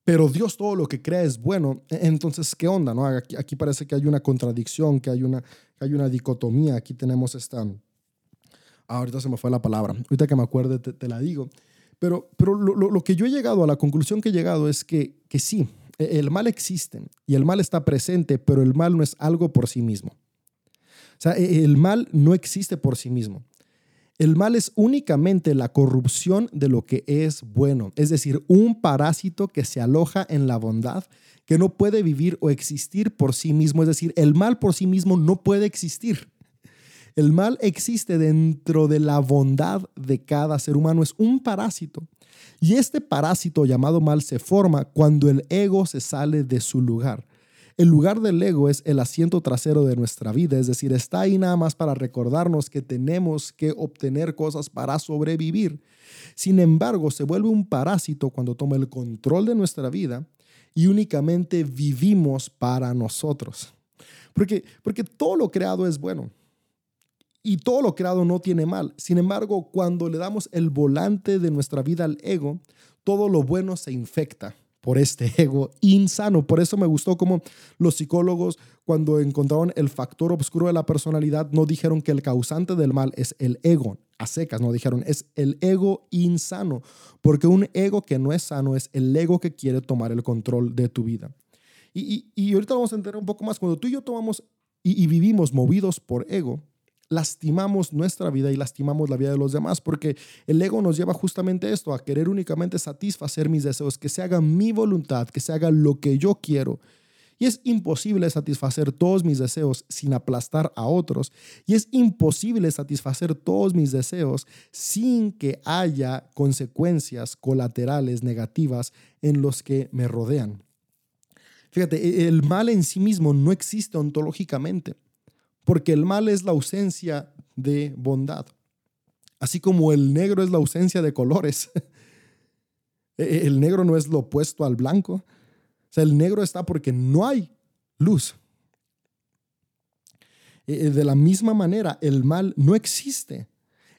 [0.05, 2.94] pero Dios todo lo que crea es bueno, e-, entonces, ¿qué onda?
[2.94, 3.07] No?
[3.07, 5.42] Aquí, parece que hay una contradicción, que hay una,
[5.80, 6.76] hay una dicotomía.
[6.76, 7.62] Aquí tenemos esta...
[8.86, 9.94] Ah, ahorita se me fue la palabra.
[9.94, 11.48] Ahorita que me acuerde te, la digo.
[11.98, 14.84] Pero, pero lo, lo, que yo he llegado, a la conclusión que he llegado es
[14.84, 18.96] que, que sí, e-, el mal existe y el mal está presente, pero el mal
[18.96, 20.11] no es algo por sí mismo.
[20.11, 23.42] O sea, e-, el mal no existe por sí mismo.
[24.16, 29.48] El mal es únicamente la corrupción de lo que es bueno, es decir, un parásito
[29.48, 31.04] que se aloja en la bondad,
[31.46, 34.86] que no puede vivir o existir por sí mismo, es decir, el mal por sí
[34.86, 36.28] mismo no puede existir.
[37.16, 42.02] El mal existe dentro de la bondad de cada ser humano, es un parásito.
[42.60, 47.26] Y este parásito llamado mal se forma cuando el ego se sale de su lugar.
[47.77, 51.39] El lugar del ego es el asiento trasero de nuestra vida, es decir, está ahí
[51.39, 55.83] nada más para recordarnos que tenemos que obtener cosas para sobrevivir.
[56.37, 60.25] Sin embargo, se vuelve un parásito cuando toma el control de nuestra vida
[60.72, 63.75] y únicamente vivimos para nosotros.
[64.35, 66.31] Porque, porque todo lo creado es bueno
[67.43, 68.95] y todo lo creado no tiene mal.
[68.97, 72.61] Sin embargo, cuando le damos el volante de nuestra vida al ego,
[73.03, 74.55] todo lo bueno se infecta
[74.85, 76.47] por este ego insano.
[76.47, 77.41] Por eso me gustó como
[77.78, 82.76] los psicólogos cuando encontraron el factor oscuro de la personalidad no dijeron que el causante
[82.76, 86.82] del mal es el ego, a secas, no dijeron, es el ego insano,
[87.22, 90.76] porque un ego que no es sano es el ego que quiere tomar el control
[90.76, 91.35] de tu vida.
[91.95, 94.43] Y, y, ahorita vamos a entender un poco más, cuando tú y yo tomamos
[94.82, 96.61] y vivimos movidos por ego,
[97.09, 101.14] lastimamos nuestra vida y lastimamos la vida de los demás, porque el ego nos lleva
[101.14, 105.52] justamente esto, a querer únicamente satisfacer mis deseos, que se haga mi voluntad, que se
[105.52, 106.80] haga lo que yo quiero.
[107.38, 111.32] Y es imposible satisfacer todos mis deseos sin aplastar a otros.
[111.66, 119.62] Y es imposible satisfacer todos mis deseos sin que haya consecuencias colaterales negativas en los
[119.62, 120.62] que me rodean.
[121.72, 124.94] Fíjate, e-, el mal en sí mismo no existe ontológicamente
[125.64, 128.46] porque el mal es la ausencia de bondad,
[129.38, 131.70] así como el negro es la ausencia de colores.
[133.16, 135.14] E-, e-, el negro no es lo opuesto al blanco.
[135.14, 135.24] O
[135.90, 137.50] sea, el negro está porque no hay
[137.98, 138.34] luz.
[140.66, 143.48] E-, de la misma manera, el mal no existe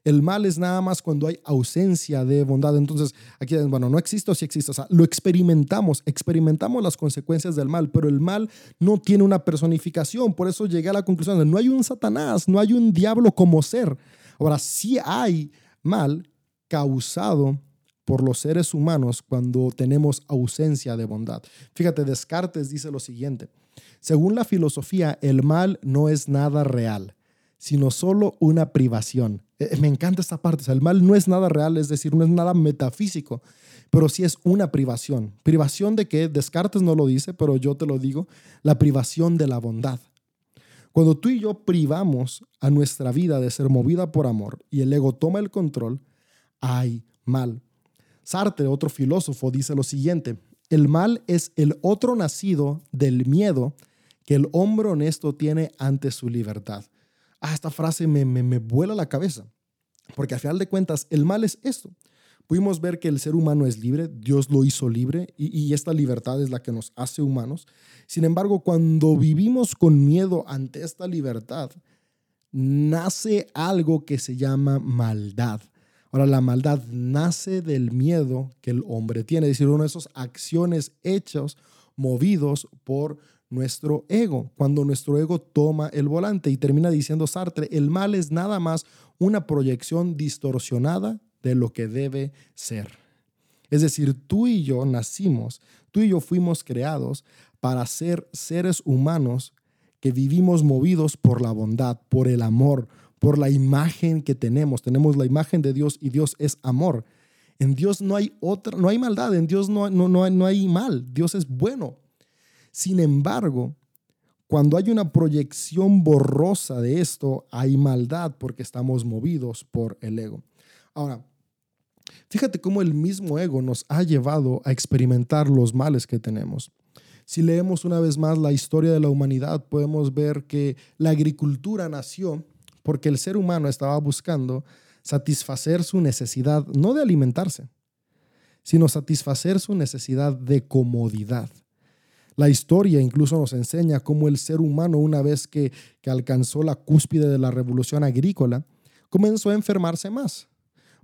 [0.06, 2.78] el mal es nada más cuando hay ausencia de bondad.
[2.78, 4.72] Entonces, aquí, bueno, no existe o sí existe.
[4.72, 8.50] O sea, lo experimentamos, experimentamos las consecuencias del mal, pero el mal
[8.80, 10.34] no tiene una personificación.
[10.34, 13.32] Por eso llegué a la conclusión de no hay un Satanás, no hay un diablo
[13.32, 13.98] como ser.
[14.40, 15.52] Ahora, sí hay
[15.82, 16.30] mal
[16.68, 17.60] causado
[18.06, 21.42] por los seres humanos cuando tenemos ausencia de bondad.
[21.74, 23.50] Fíjate, Descartes dice lo siguiente.
[24.00, 27.16] Según la filosofía, el mal no es nada real,
[27.58, 29.42] sino solo una privación.
[29.60, 30.72] Eh, eh, me encanta esta parte.
[30.72, 33.42] El mal no es nada real, es decir, no es nada metafísico,
[33.90, 35.34] pero sí es una privación.
[35.44, 36.28] ¿Privación de qué?
[36.28, 38.28] Descartes no lo dice, pero yo te lo digo,
[38.64, 40.00] la privación de la bondad.
[40.92, 44.94] Cuando tú y yo privamos a nuestra vida de ser movida por amor y el
[44.94, 46.00] ego toma el control,
[46.62, 47.62] hay mal.
[48.24, 50.38] Sartre, otro filósofo, dice lo siguiente,
[50.70, 53.76] el mal es el otro nacido del miedo
[54.26, 56.86] que el hombre honesto tiene ante su libertad
[57.46, 59.46] ah, esta frase me, me, vuela la cabeza,
[60.16, 61.92] porque al final de cuentas el mal es esto.
[62.48, 65.94] Pudimos ver que el ser humano es libre, Dios lo hizo libre y, y, esta
[65.94, 67.68] libertad es la que nos hace humanos.
[68.06, 71.72] Sin embargo, cuando vivimos con miedo ante esta libertad,
[72.52, 75.62] nace algo que se llama maldad.
[76.12, 80.08] Ahora, la maldad nace del miedo que el hombre tiene, es decir, una de esas
[80.14, 81.58] acciones hechas,
[81.98, 83.18] movidos por
[83.50, 88.32] nuestro ego, cuando nuestro ego toma el volante y termina diciendo Sartre, el mal es
[88.32, 88.86] nada más
[89.18, 92.98] una proyección distorsionada de lo que debe ser.
[93.70, 97.24] Es decir, tú y yo nacimos, tú y yo fuimos creados
[97.60, 99.54] para ser seres humanos
[100.00, 102.88] que vivimos movidos por la bondad, por el amor,
[103.20, 104.82] por la imagen que tenemos.
[104.82, 107.06] Tenemos la imagen de Dios y Dios es amor.
[107.58, 110.68] En Dios no hay otra, no hay maldad, en Dios no, no, no, no hay
[110.68, 111.98] mal, Dios es bueno.
[112.76, 113.74] Sin embargo,
[114.48, 120.44] cuando hay una proyección borrosa de esto, hay maldad porque estamos movidos por el ego.
[120.94, 121.26] Ahora,
[122.30, 126.70] fíjate cómo el mismo ego nos ha llevado a experimentar los males que tenemos.
[127.24, 131.88] Si leemos una vez más la historia de la humanidad, podemos ver que la agricultura
[131.88, 132.44] nació
[132.84, 134.66] porque el ser humano estaba buscando
[135.02, 137.70] satisfacer su necesidad, no de alimentarse,
[138.64, 141.50] sino satisfacer su necesidad de comodidad.
[142.36, 145.72] La historia incluso nos enseña cómo el ser humano, una vez que,
[146.06, 148.66] alcanzó la cúspide de la revolución agrícola,
[149.10, 150.48] comenzó a enfermarse más.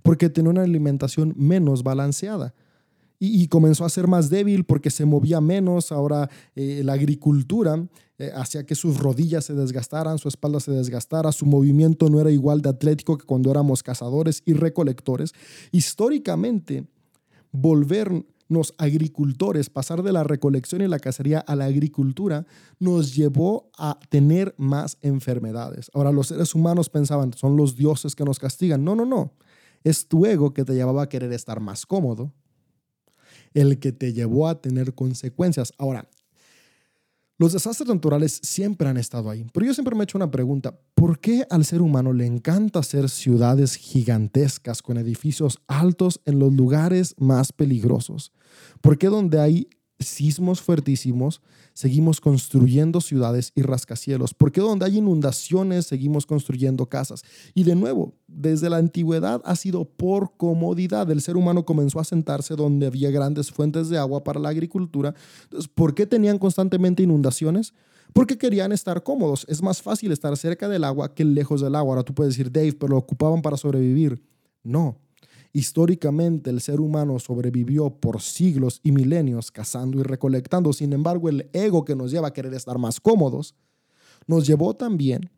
[0.02, 2.54] porque tenía una alimentación menos balanceada.
[3.20, 5.92] Y, comenzó a ser más débil porque se movía menos.
[5.92, 7.86] Ahora eh, la agricultura
[8.18, 12.32] eh, hacía que sus rodillas se desgastaran, su espalda se desgastara, su movimiento no era
[12.32, 15.34] igual de atlético que cuando éramos cazadores y recolectores.
[15.70, 16.84] Históricamente,
[17.52, 18.24] volver
[18.78, 22.46] agricultores, pasar de la recolección y la cacería a la agricultura,
[22.78, 25.90] nos llevó a tener más enfermedades.
[25.94, 28.84] Ahora los seres humanos pensaban, son los dioses que nos castigan.
[28.84, 29.32] No, no, no.
[29.84, 32.32] Es tu ego que te llevaba a querer estar más cómodo,
[33.54, 35.72] el que te llevó a tener consecuencias.
[35.78, 36.08] Ahora,
[37.42, 40.78] los desastres naturales siempre han estado ahí, pero yo siempre me he hecho una pregunta,
[40.94, 46.52] ¿por qué al ser humano le encanta hacer ciudades gigantescas con edificios altos en los
[46.52, 48.30] lugares más peligrosos?
[48.80, 49.68] ¿Por qué donde hay
[50.02, 51.40] sismos fuertísimos,
[51.74, 54.34] seguimos construyendo ciudades y rascacielos?
[54.34, 57.22] ¿Por qué donde hay inundaciones seguimos construyendo casas?
[57.54, 61.10] Y de nuevo, desde la antigüedad ha sido por comodidad.
[61.10, 65.14] El ser humano comenzó a sentarse donde había grandes fuentes de agua para la agricultura.
[65.44, 67.74] Entonces, ¿por qué tenían constantemente inundaciones?
[68.12, 69.46] Porque querían estar cómodos.
[69.48, 71.94] Es más fácil estar cerca del agua que lejos del agua.
[71.94, 74.22] Ahora tú puedes decir, Dave, pero lo ocupaban para sobrevivir.
[74.62, 74.98] No,
[75.52, 80.72] Históricamente el ser humano sobrevivió por siglos y milenios cazando y recolectando.
[80.72, 83.54] Sin embargo, el ego que nos lleva a querer estar más cómodos
[84.26, 85.30] nos llevó también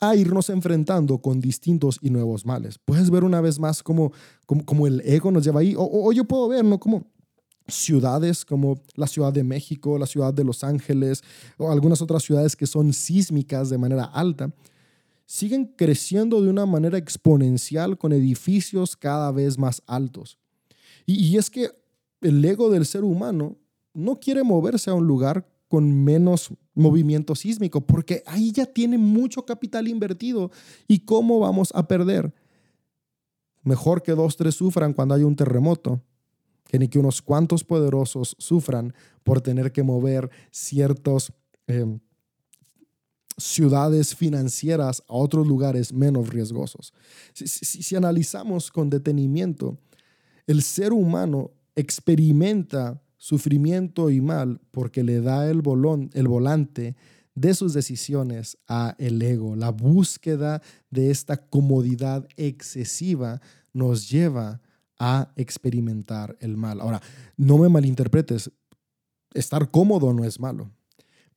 [0.00, 2.78] a irnos enfrentando con distintos y nuevos males.
[2.78, 4.12] Puedes ver una vez más cómo,
[4.46, 5.74] como el ego nos lleva ahí.
[5.76, 6.78] O, o, yo puedo ver, ¿no?
[6.78, 7.04] Como
[7.66, 11.22] ciudades como la Ciudad de México, la Ciudad de Los Ángeles
[11.58, 14.50] o algunas otras ciudades que son sísmicas de manera alta
[15.28, 20.38] siguen creciendo de una manera exponencial con edificios cada vez más altos.
[21.04, 21.70] Y, es que
[22.22, 23.58] el ego del ser humano
[23.92, 29.44] no quiere moverse a un lugar con menos movimiento sísmico, porque ahí ya tiene mucho
[29.44, 30.50] capital invertido.
[30.86, 32.32] ¿Y cómo vamos a perder?
[33.62, 36.00] Mejor que dos, tres sufran cuando haya un terremoto,
[36.64, 41.32] que ni que unos cuantos poderosos sufran por tener que mover ciertos
[41.66, 41.98] eh,
[43.38, 46.92] ciudades financieras a otros lugares menos riesgosos.
[47.32, 49.78] Si, analizamos con detenimiento,
[50.46, 55.62] el ser humano experimenta sufrimiento y mal porque le da el,
[56.12, 56.96] el volante
[57.34, 59.54] de sus decisiones a el ego.
[59.54, 60.60] La búsqueda
[60.90, 63.40] de esta comodidad excesiva
[63.72, 64.60] nos lleva
[64.98, 66.80] a experimentar el mal.
[66.80, 67.00] Ahora,
[67.36, 68.50] no me malinterpretes,
[69.32, 70.70] estar cómodo no es malo.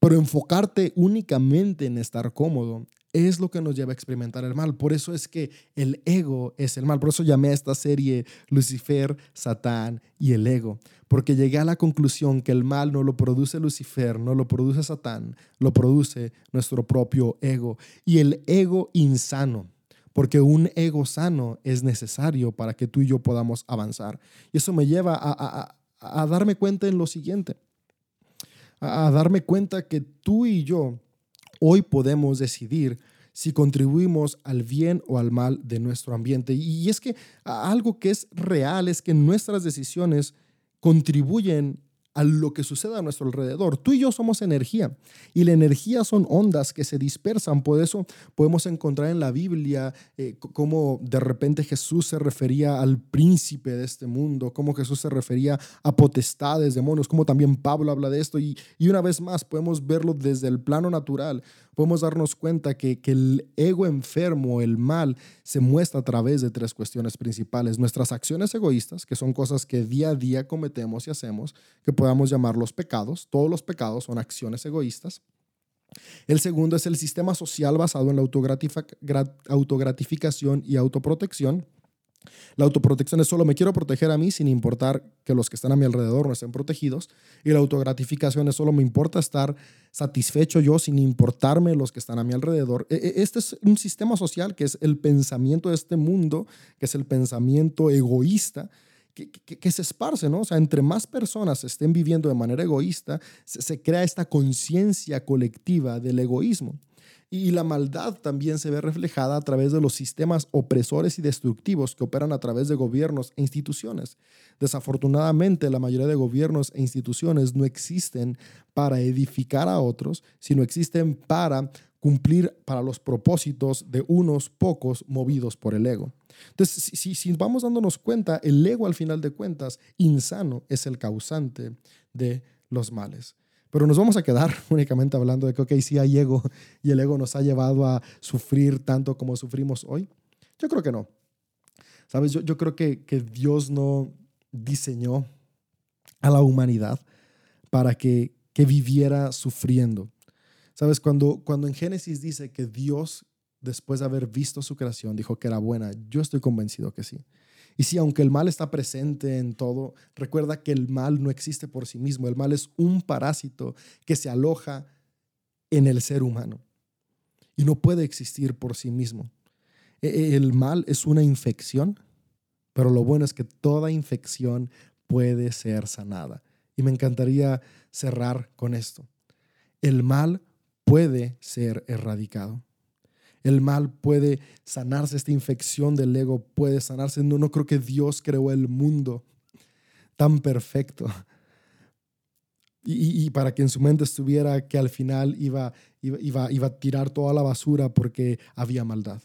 [0.02, 4.76] Pero enfocarte únicamente en estar cómodo es lo que nos lleva a experimentar el mal.
[4.76, 7.00] Por eso es que el ego es el mal.
[7.00, 10.80] Por eso llamé a esta serie Lucifer, Satán y el ego.
[11.08, 14.82] Porque llegué a la conclusión que el mal no lo produce Lucifer, no lo produce
[14.82, 17.78] Satán, lo produce nuestro propio ego.
[18.04, 19.68] Y el ego insano.
[20.14, 24.20] Porque un ego sano es necesario para que tú y yo podamos avanzar.
[24.52, 27.56] Y eso me lleva a, a darme cuenta en lo siguiente
[28.82, 31.00] a, darme cuenta que tú y yo
[31.60, 33.00] hoy podemos decidir
[33.32, 36.54] si contribuimos al bien o al mal de nuestro ambiente.
[36.54, 37.16] Y es que
[37.46, 40.34] algo que es real es que nuestras decisiones
[40.82, 41.80] contribuyen
[42.14, 43.78] a lo que suceda a nuestro alrededor.
[43.78, 44.96] Tú y yo somos energía
[45.34, 47.64] y la energía son ondas que se dispersan.
[47.64, 48.06] Por eso
[48.36, 53.86] podemos encontrar en la Biblia eh, cómo de repente Jesús se refería al príncipe de
[53.86, 58.40] este mundo, cómo Jesús se refería a potestades, demonios, cómo también Pablo habla de esto.
[58.40, 61.44] Y, y una vez más podemos verlo desde el plano natural
[61.76, 66.52] podemos darnos cuenta que, que, el ego enfermo, el mal, se muestra a través de
[66.52, 67.80] tres cuestiones principales.
[67.80, 72.30] Nuestras acciones egoístas, que son cosas que día a día cometemos y hacemos, que podamos
[72.30, 73.28] llamar los pecados.
[73.30, 75.22] Todos los pecados son acciones egoístas.
[76.28, 78.22] El segundo es el sistema social basado en la
[79.50, 81.66] autogratificación y autoprotección.
[82.56, 85.72] La autoprotección es solo me quiero proteger a mí sin importar que los que están
[85.72, 87.10] a mi alrededor no estén protegidos.
[87.44, 89.56] Y la autogratificación es solo me importa estar
[89.92, 92.86] satisfecho yo sin importarme los que están a mi alrededor.
[92.90, 96.48] E, e, este es un sistema social que es el pensamiento de este mundo,
[96.78, 98.70] que es el pensamiento egoísta.
[99.14, 100.40] Que, se esparce, ¿no?
[100.40, 106.00] O sea, entre más personas estén viviendo de manera egoísta, se crea esta conciencia colectiva
[106.00, 106.80] del egoísmo.
[107.34, 111.96] Y la maldad también se ve reflejada a través de los sistemas opresores y destructivos
[111.96, 114.18] que operan a través de gobiernos e instituciones.
[114.60, 118.38] Desafortunadamente, la mayoría de gobiernos e instituciones no existen
[118.74, 121.72] para edificar a otros, sino existen para
[122.02, 126.12] cumplir para los propósitos de unos pocos movidos por el ego.
[126.50, 130.98] Entonces, si, si, vamos dándonos cuenta, el ego al final de cuentas, insano, es el
[130.98, 131.78] causante
[132.12, 133.36] de los males.
[133.72, 136.44] Pero nos vamos a quedar únicamente hablando de que, ok, sí hay ego
[136.84, 140.08] y el ego nos ha llevado a sufrir tanto como sufrimos hoy.
[140.60, 141.08] Yo creo que no.
[142.08, 144.14] Sabes, yo, yo creo que, que Dios no
[144.52, 145.26] diseñó
[146.20, 147.00] a la humanidad
[147.70, 150.12] para que, que viviera sufriendo.
[150.74, 153.26] Sabes, cuando, cuando en Génesis dice que Dios,
[153.62, 157.24] después de haber visto su creación, dijo que era buena, yo estoy convencido que sí.
[157.78, 161.68] Y si aunque el mal está presente en todo, recuerda que el mal no existe
[161.68, 162.28] por sí mismo.
[162.28, 164.86] El mal es un parásito que se aloja
[165.70, 166.60] en el ser humano
[167.56, 169.30] y no puede existir por sí mismo.
[170.02, 172.00] E, e, el mal es una infección,
[172.74, 174.70] pero lo bueno es que toda infección
[175.08, 176.42] puede ser sanada.
[176.76, 177.62] Y me encantaría
[177.92, 179.08] cerrar con esto.
[179.82, 180.42] El mal
[180.84, 182.64] puede ser erradicado.
[183.44, 187.24] El mal puede sanarse, esta infección del ego puede sanarse.
[187.24, 189.24] No, no creo que Dios creó el mundo
[190.16, 191.08] tan perfecto.
[192.84, 195.72] Y, para que en su mente estuviera que al final iba,
[196.02, 199.22] iba, iba a tirar toda la basura porque había maldad.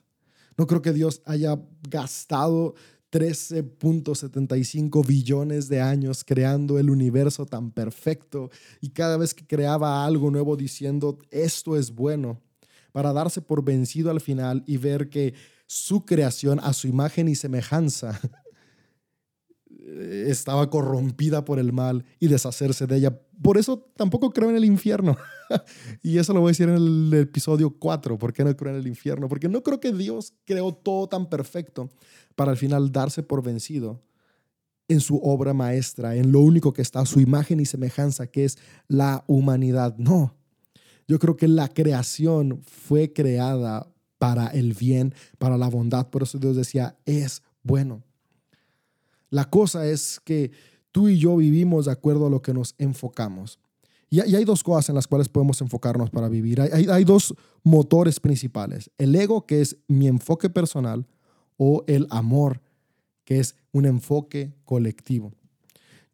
[0.58, 1.58] No creo que Dios haya
[1.88, 2.74] gastado
[3.12, 8.50] 13.75 billones de años creando el universo tan perfecto
[8.80, 12.42] y cada vez que creaba algo nuevo diciendo esto es bueno
[12.96, 15.34] para darse por vencido al final y ver que
[15.66, 18.18] su creación a su imagen y semejanza
[20.26, 23.20] estaba corrompida por el mal y deshacerse de ella.
[23.42, 25.14] Por eso tampoco creo en el infierno.
[26.02, 28.16] y eso lo voy a decir en el episodio 4.
[28.16, 29.28] ¿Por qué no creo en el infierno?
[29.28, 31.90] Porque no creo que Dios creó todo tan perfecto
[32.34, 34.02] para al final darse por vencido
[34.88, 38.56] en su obra maestra, en lo único que está, su imagen y semejanza, que es
[38.88, 39.98] la humanidad.
[39.98, 40.34] No,
[41.08, 43.86] yo creo que la creación fue creada
[44.18, 46.08] para el bien, para la bondad.
[46.08, 48.02] Por eso Dios decía, es bueno.
[49.30, 50.50] La cosa es que
[50.92, 53.58] tú y yo vivimos de acuerdo a lo que nos enfocamos.
[54.08, 56.60] Y, hay dos cosas en las cuales podemos enfocarnos para vivir.
[56.60, 58.90] Hay, dos motores principales.
[58.98, 61.06] El ego, que es mi enfoque personal,
[61.56, 62.60] o el amor,
[63.24, 65.32] que es un enfoque colectivo.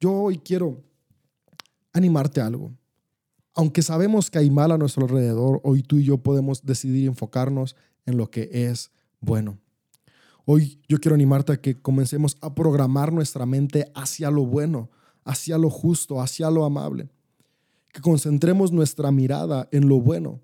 [0.01, 0.82] Yo hoy quiero
[1.93, 2.72] animarte a algo.
[3.55, 7.76] Aunque sabemos que hay mal a nuestro alrededor, hoy tú y yo podemos decidir enfocarnos
[8.07, 8.90] en lo que es
[9.20, 9.59] bueno.
[10.44, 14.90] Hoy yo quiero animarte a que comencemos a programar nuestra mente hacia lo bueno,
[15.24, 17.11] hacia lo justo, hacia lo amable.
[17.92, 20.40] Que concentremos nuestra mirada en lo bueno.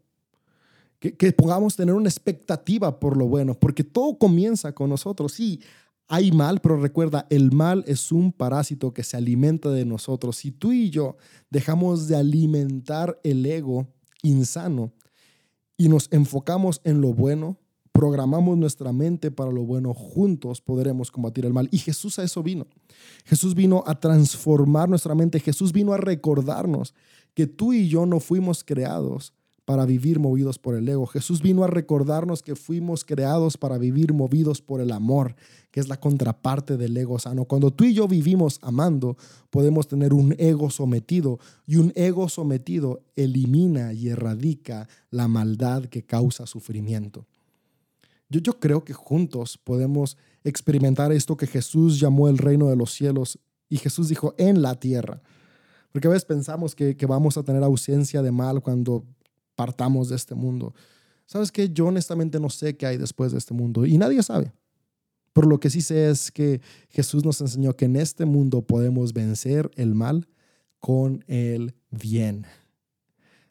[1.01, 5.33] Que, que podamos tener una expectativa por lo bueno, porque todo comienza con nosotros.
[5.33, 5.61] Sí,
[6.09, 10.37] hay mal, pero recuerda, el mal es un parásito que se alimenta de nosotros.
[10.37, 11.17] Si tú y yo
[11.51, 13.87] dejamos de alimentar el ego
[14.23, 14.93] insano
[15.77, 17.59] y nos enfocamos en lo bueno,
[17.93, 21.69] programamos nuestra mente para lo bueno, juntos podremos combatir el mal.
[21.71, 22.67] Y Jesús a eso vino.
[23.25, 25.41] Jesús vino a transformar nuestra mente.
[25.41, 26.95] Jesús vino a recordarnos
[27.35, 29.35] que tú y yo no fuimos creados
[29.69, 31.05] para vivir movidos por el ego.
[31.07, 35.37] Jesús vino a recordarnos que fuimos creados para vivir movidos por el amor,
[35.71, 37.45] que es la contraparte del ego sano.
[37.45, 39.19] Cuando tú y yo vivimos amando,
[39.51, 46.03] podemos tener un ego sometido y un ego sometido elimina y erradica la maldad que
[46.03, 47.27] causa sufrimiento.
[48.31, 52.95] Yo, yo creo que juntos podemos experimentar esto que Jesús llamó el reino de los
[52.95, 53.39] cielos
[53.69, 55.21] y Jesús dijo en la tierra.
[55.93, 59.05] Porque a veces pensamos que, que vamos a tener ausencia de mal cuando
[59.59, 60.73] partamos de este mundo.
[61.27, 61.69] ¿Sabes qué?
[61.69, 64.53] Yo honestamente no sé qué hay después de este mundo y nadie sabe.
[65.33, 69.13] Pero lo que sí sé es que Jesús nos enseñó que en este mundo podemos
[69.13, 70.29] vencer el mal
[70.79, 72.47] con el bien.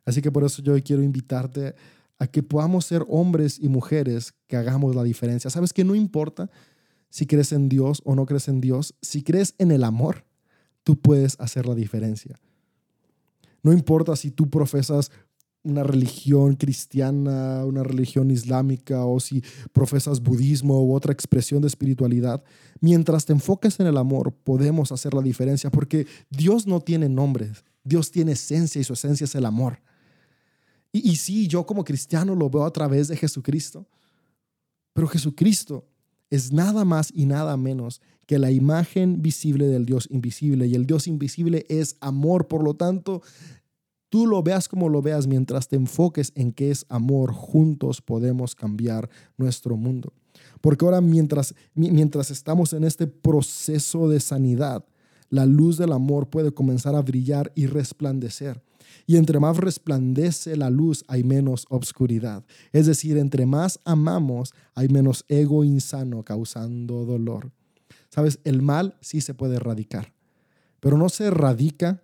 [0.05, 1.75] Así que por eso yo quiero invitarte
[2.17, 5.49] a que podamos ser hombres y mujeres que hagamos la diferencia.
[5.49, 6.49] ¿Sabes que no importa
[7.09, 8.95] si crees en Dios o no crees en Dios?
[9.01, 10.23] Si crees en el amor,
[10.85, 12.39] tú puedes hacer la diferencia.
[13.61, 15.11] No importa si tú profesas
[15.67, 19.43] una religión cristiana, una religión islámica o si
[19.73, 22.43] profesas budismo u otra expresión de espiritualidad,
[22.79, 27.65] mientras te enfoques en el amor, podemos hacer la diferencia porque Dios no tiene nombres,
[27.83, 29.79] Dios tiene esencia y su esencia es el amor.
[30.91, 33.87] Y, sí, yo como cristiano lo veo a través de Jesucristo,
[34.93, 35.85] pero Jesucristo
[36.29, 40.67] es nada más y nada menos que la imagen visible del Dios invisible.
[40.67, 42.47] Y el Dios invisible es amor.
[42.47, 43.21] Por lo tanto,
[44.09, 48.55] tú lo veas como lo veas, mientras te enfoques en que es amor, juntos podemos
[48.55, 50.13] cambiar nuestro mundo.
[50.61, 54.85] Porque ahora mientras, mientras estamos en este proceso de sanidad,
[55.29, 58.61] la luz del amor puede comenzar a brillar y resplandecer.
[59.05, 62.45] Y entre más resplandece la luz, hay menos obscuridad.
[62.71, 67.51] Es decir, entre más amamos, hay menos ego insano causando dolor.
[68.09, 70.13] Sabes, el mal sí se puede erradicar,
[70.79, 72.01] pero no se erradica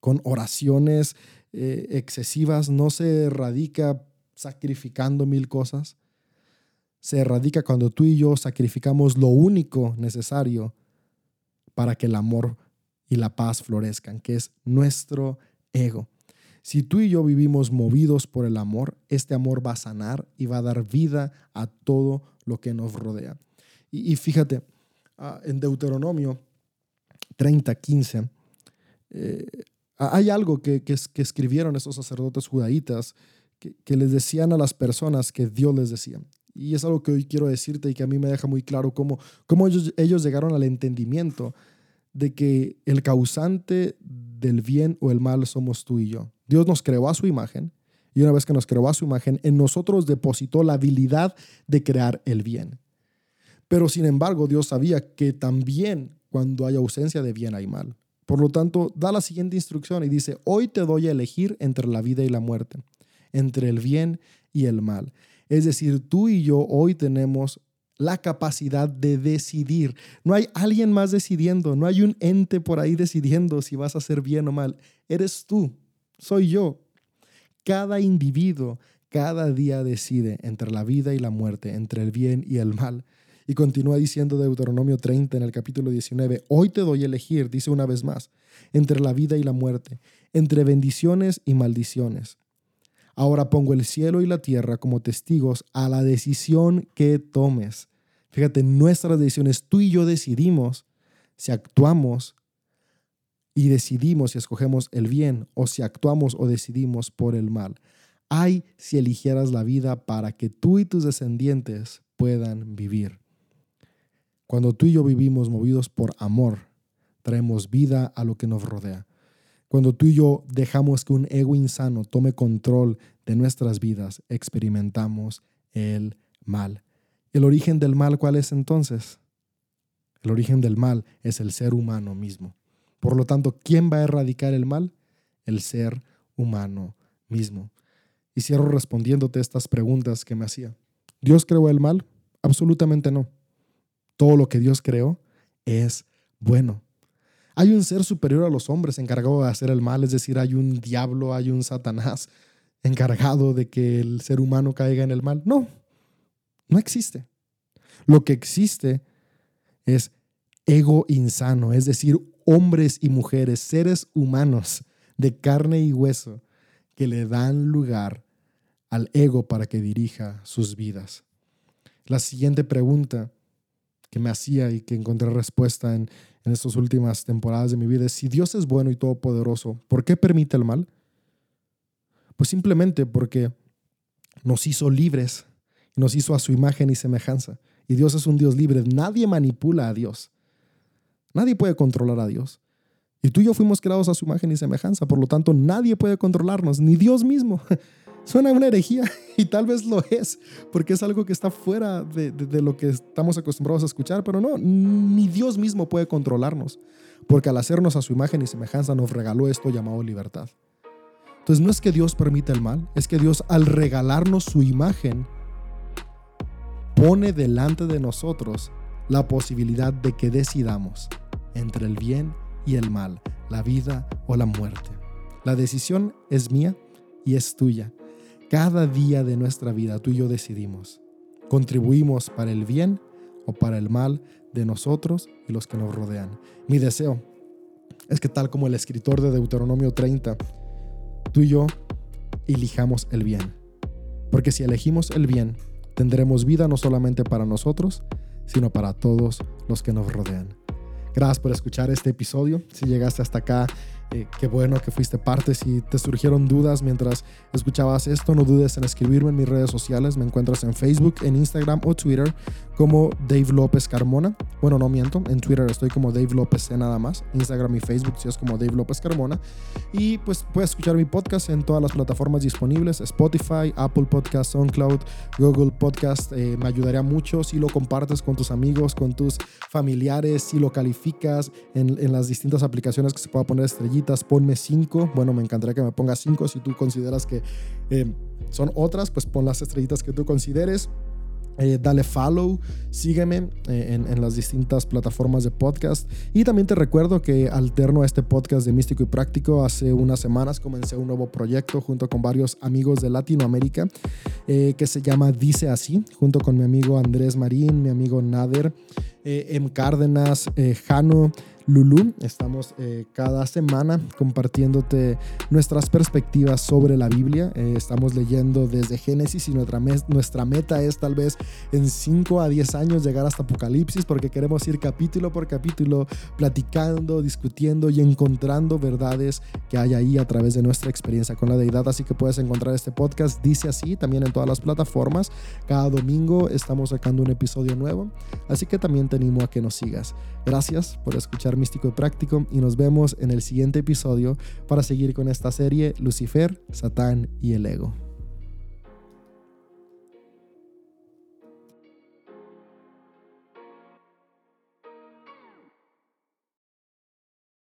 [0.00, 1.16] con oraciones
[1.52, 4.02] eh, excesivas, no se erradica
[4.34, 5.96] sacrificando mil cosas.
[7.00, 10.74] se erradica cuando tú y yo sacrificamos lo único necesario
[11.74, 12.56] para que el amor
[13.08, 15.38] y la paz florezcan, que es nuestro
[15.72, 16.08] ego.
[16.62, 20.46] Si tú y yo vivimos movidos por el amor, este amor va a sanar y
[20.46, 23.38] va a dar vida a todo lo que nos rodea.
[23.92, 24.62] Y, fíjate,
[25.16, 26.40] ah, en Deuteronomio
[27.36, 28.28] 30, 15,
[29.10, 29.46] eh,
[29.96, 33.14] hay algo que, que, escribieron esos sacerdotes judaítas
[33.58, 36.20] que, les decían a las personas que Dios les decía.
[36.54, 38.92] Y es algo que hoy quiero decirte y que a mí me deja muy claro
[38.92, 41.54] cómo, cómo ellos, ellos llegaron al entendimiento
[42.12, 46.30] de que el causante del bien o el mal somos tú y yo.
[46.46, 47.72] Dios nos creó a su imagen
[48.14, 51.34] y una vez que nos creó a su imagen, en nosotros depositó la habilidad
[51.66, 52.78] de crear el bien.
[53.68, 57.94] Pero sin embargo, Dios sabía que también cuando hay ausencia de bien hay mal.
[58.26, 61.86] Por lo tanto, da la siguiente instrucción y dice, hoy te doy a elegir entre
[61.86, 62.80] la vida y la muerte,
[63.32, 64.20] entre el bien
[64.52, 65.12] y el mal.
[65.48, 67.60] Es decir, tú y yo hoy tenemos
[67.98, 69.94] la capacidad de decidir.
[70.24, 73.98] No hay alguien más decidiendo, no hay un ente por ahí decidiendo si vas a
[73.98, 74.76] hacer bien o mal.
[75.08, 75.72] Eres tú,
[76.18, 76.80] soy yo.
[77.64, 82.58] Cada individuo cada día decide entre la vida y la muerte, entre el bien y
[82.58, 83.04] el mal.
[83.46, 87.70] Y continúa diciendo Deuteronomio 30 en el capítulo 19, hoy te doy a elegir, dice
[87.70, 88.30] una vez más,
[88.72, 90.00] entre la vida y la muerte,
[90.32, 92.38] entre bendiciones y maldiciones.
[93.14, 97.88] Ahora pongo el cielo y la tierra como testigos a la decisión que tomes.
[98.30, 100.84] Fíjate, nuestras decisiones, tú y yo decidimos
[101.36, 102.34] si actuamos
[103.54, 107.80] y decidimos si escogemos el bien o si actuamos o decidimos por el mal.
[108.28, 113.18] Ay, si eligieras la vida para que tú y tus descendientes puedan vivir.
[114.46, 116.68] Cuando tú y yo vivimos movidos por amor,
[117.22, 119.06] traemos vida a lo que nos rodea.
[119.68, 125.42] Cuando tú y yo dejamos que un ego insano tome control de nuestras vidas, experimentamos
[125.72, 126.84] el mal.
[127.32, 129.18] ¿El origen del mal cuál es entonces?
[130.22, 132.56] El origen del mal es el ser humano mismo.
[133.00, 134.94] Por lo tanto, ¿quién va a erradicar el mal?
[135.44, 136.02] El ser
[136.36, 136.96] humano
[137.28, 137.70] mismo.
[138.34, 140.76] Y cierro respondiéndote estas preguntas que me hacía.
[141.20, 142.04] ¿Dios creó el mal?
[142.42, 143.28] Absolutamente no.
[144.16, 145.18] Todo lo que Dios creó
[145.64, 146.04] es
[146.38, 146.82] bueno.
[147.54, 150.54] Hay un ser superior a los hombres encargado de hacer el mal, es decir, hay
[150.54, 152.28] un diablo, hay un Satanás
[152.82, 155.42] encargado de que el ser humano caiga en el mal.
[155.44, 155.66] No,
[156.68, 157.26] no existe.
[158.06, 159.02] Lo que existe
[159.86, 160.12] es
[160.66, 164.84] ego insano, es decir, hombres y mujeres, seres humanos
[165.16, 166.42] de carne y hueso
[166.94, 168.24] que le dan lugar
[168.90, 171.24] al ego para que dirija sus vidas.
[172.04, 173.32] La siguiente pregunta
[174.16, 176.08] que me hacía y que encontré respuesta en,
[176.42, 180.04] en estas últimas temporadas de mi vida es, si Dios es bueno y todopoderoso, ¿por
[180.04, 180.88] qué permite el mal?
[182.34, 183.52] Pues simplemente porque
[184.42, 185.44] nos hizo libres,
[185.96, 187.58] nos hizo a su imagen y semejanza.
[187.88, 188.82] Y Dios es un Dios libre.
[188.84, 190.30] Nadie manipula a Dios.
[191.34, 192.58] Nadie puede controlar a Dios.
[193.20, 195.04] Y tú y yo fuimos creados a su imagen y semejanza.
[195.04, 197.60] Por lo tanto, nadie puede controlarnos, ni Dios mismo.
[198.26, 199.04] Suena una herejía
[199.36, 200.38] y tal vez lo es,
[200.72, 204.58] porque es algo que está fuera de, lo que estamos acostumbrados a escuchar, pero no,
[204.58, 206.80] ni Dios mismo puede controlarnos,
[207.28, 210.48] porque al hacernos a su imagen y semejanza nos regaló esto llamado libertad.
[211.38, 215.24] Entonces no es que Dios permita el mal, es que Dios al regalarnos su imagen
[216.96, 218.72] pone delante de nosotros
[219.08, 221.08] la posibilidad de que decidamos
[221.54, 223.20] entre el bien y el mal,
[223.50, 224.90] la vida o la muerte.
[225.44, 226.74] La decisión es mía
[227.24, 227.92] y es tuya.
[228.48, 231.00] Cada día de nuestra vida tú y yo decidimos.
[231.48, 233.00] Contribuimos para el bien
[233.44, 234.22] o para el mal
[234.52, 236.38] de nosotros y los que nos rodean.
[236.68, 237.20] Mi deseo
[238.08, 240.36] es que tal como el escritor de Deuteronomio 30,
[241.32, 241.66] tú y yo
[242.46, 243.52] elijamos el bien.
[244.30, 245.56] Porque si elegimos el bien,
[245.94, 248.04] tendremos vida no solamente para nosotros,
[248.46, 250.48] sino para todos los que nos rodean.
[251.16, 252.62] Gracias por escuchar este episodio.
[252.72, 253.66] Si llegaste hasta acá,
[254.12, 255.54] eh, qué bueno que fuiste parte.
[255.54, 260.16] Si te surgieron dudas mientras escuchabas esto, no dudes en escribirme en mis redes sociales.
[260.16, 262.32] Me encuentras en Facebook, en Instagram o Twitter
[262.76, 264.36] como Dave López Carmona.
[264.60, 267.24] Bueno, no miento, en Twitter estoy como Dave López C nada más.
[267.34, 269.40] Instagram y Facebook si es como Dave López Carmona.
[269.92, 275.00] Y pues puedes escuchar mi podcast en todas las plataformas disponibles: Spotify, Apple Podcast, SoundCloud,
[275.38, 276.32] Google Podcast.
[276.32, 279.38] Eh, me ayudaría mucho si lo compartes con tus amigos, con tus
[279.70, 283.64] familiares, si lo calificas en, en las distintas aplicaciones que se pueda poner
[283.96, 285.10] estrellitas ponme cinco.
[285.14, 286.48] Bueno, me encantaría que me pongas cinco.
[286.48, 287.42] Si tú consideras que
[287.90, 288.06] eh,
[288.50, 290.88] son otras, pues pon las estrellitas que tú consideres.
[291.58, 296.06] Eh, dale follow, sígueme eh, en, las distintas plataformas de podcast.
[296.34, 300.20] Y también te recuerdo que alterno a este podcast de Místico y Práctico, hace unas
[300.20, 303.88] semanas comencé un nuevo proyecto junto con varios amigos de Latinoamérica
[304.46, 308.74] eh, que se llama Dice Así, junto con mi amigo Andrés Marín, mi amigo Nader,
[309.24, 309.72] M.
[309.72, 310.50] Cárdenas,
[310.86, 311.32] Jano.
[311.66, 312.14] Lulu.
[312.20, 315.18] Estamos eh, cada semana compartiéndote
[315.50, 317.52] nuestras perspectivas sobre la Biblia.
[317.54, 321.36] Eh, estamos leyendo desde Génesis y nuestra, nuestra meta es tal vez
[321.72, 326.06] en 5 a 10 años llegar hasta Apocalipsis porque queremos ir capítulo por capítulo
[326.36, 331.56] platicando, discutiendo y encontrando verdades que hay ahí a través de nuestra experiencia con la
[331.56, 331.88] deidad.
[331.88, 335.32] Así que puedes encontrar este podcast, dice así, también en todas las plataformas.
[335.66, 338.08] Cada domingo estamos sacando un episodio nuevo.
[338.48, 340.14] Así que también te animo a que nos sigas.
[340.46, 344.38] Gracias por escuchar místico y práctico y nos vemos en el siguiente episodio
[344.68, 348.05] para seguir con esta serie Lucifer, Satán y el ego.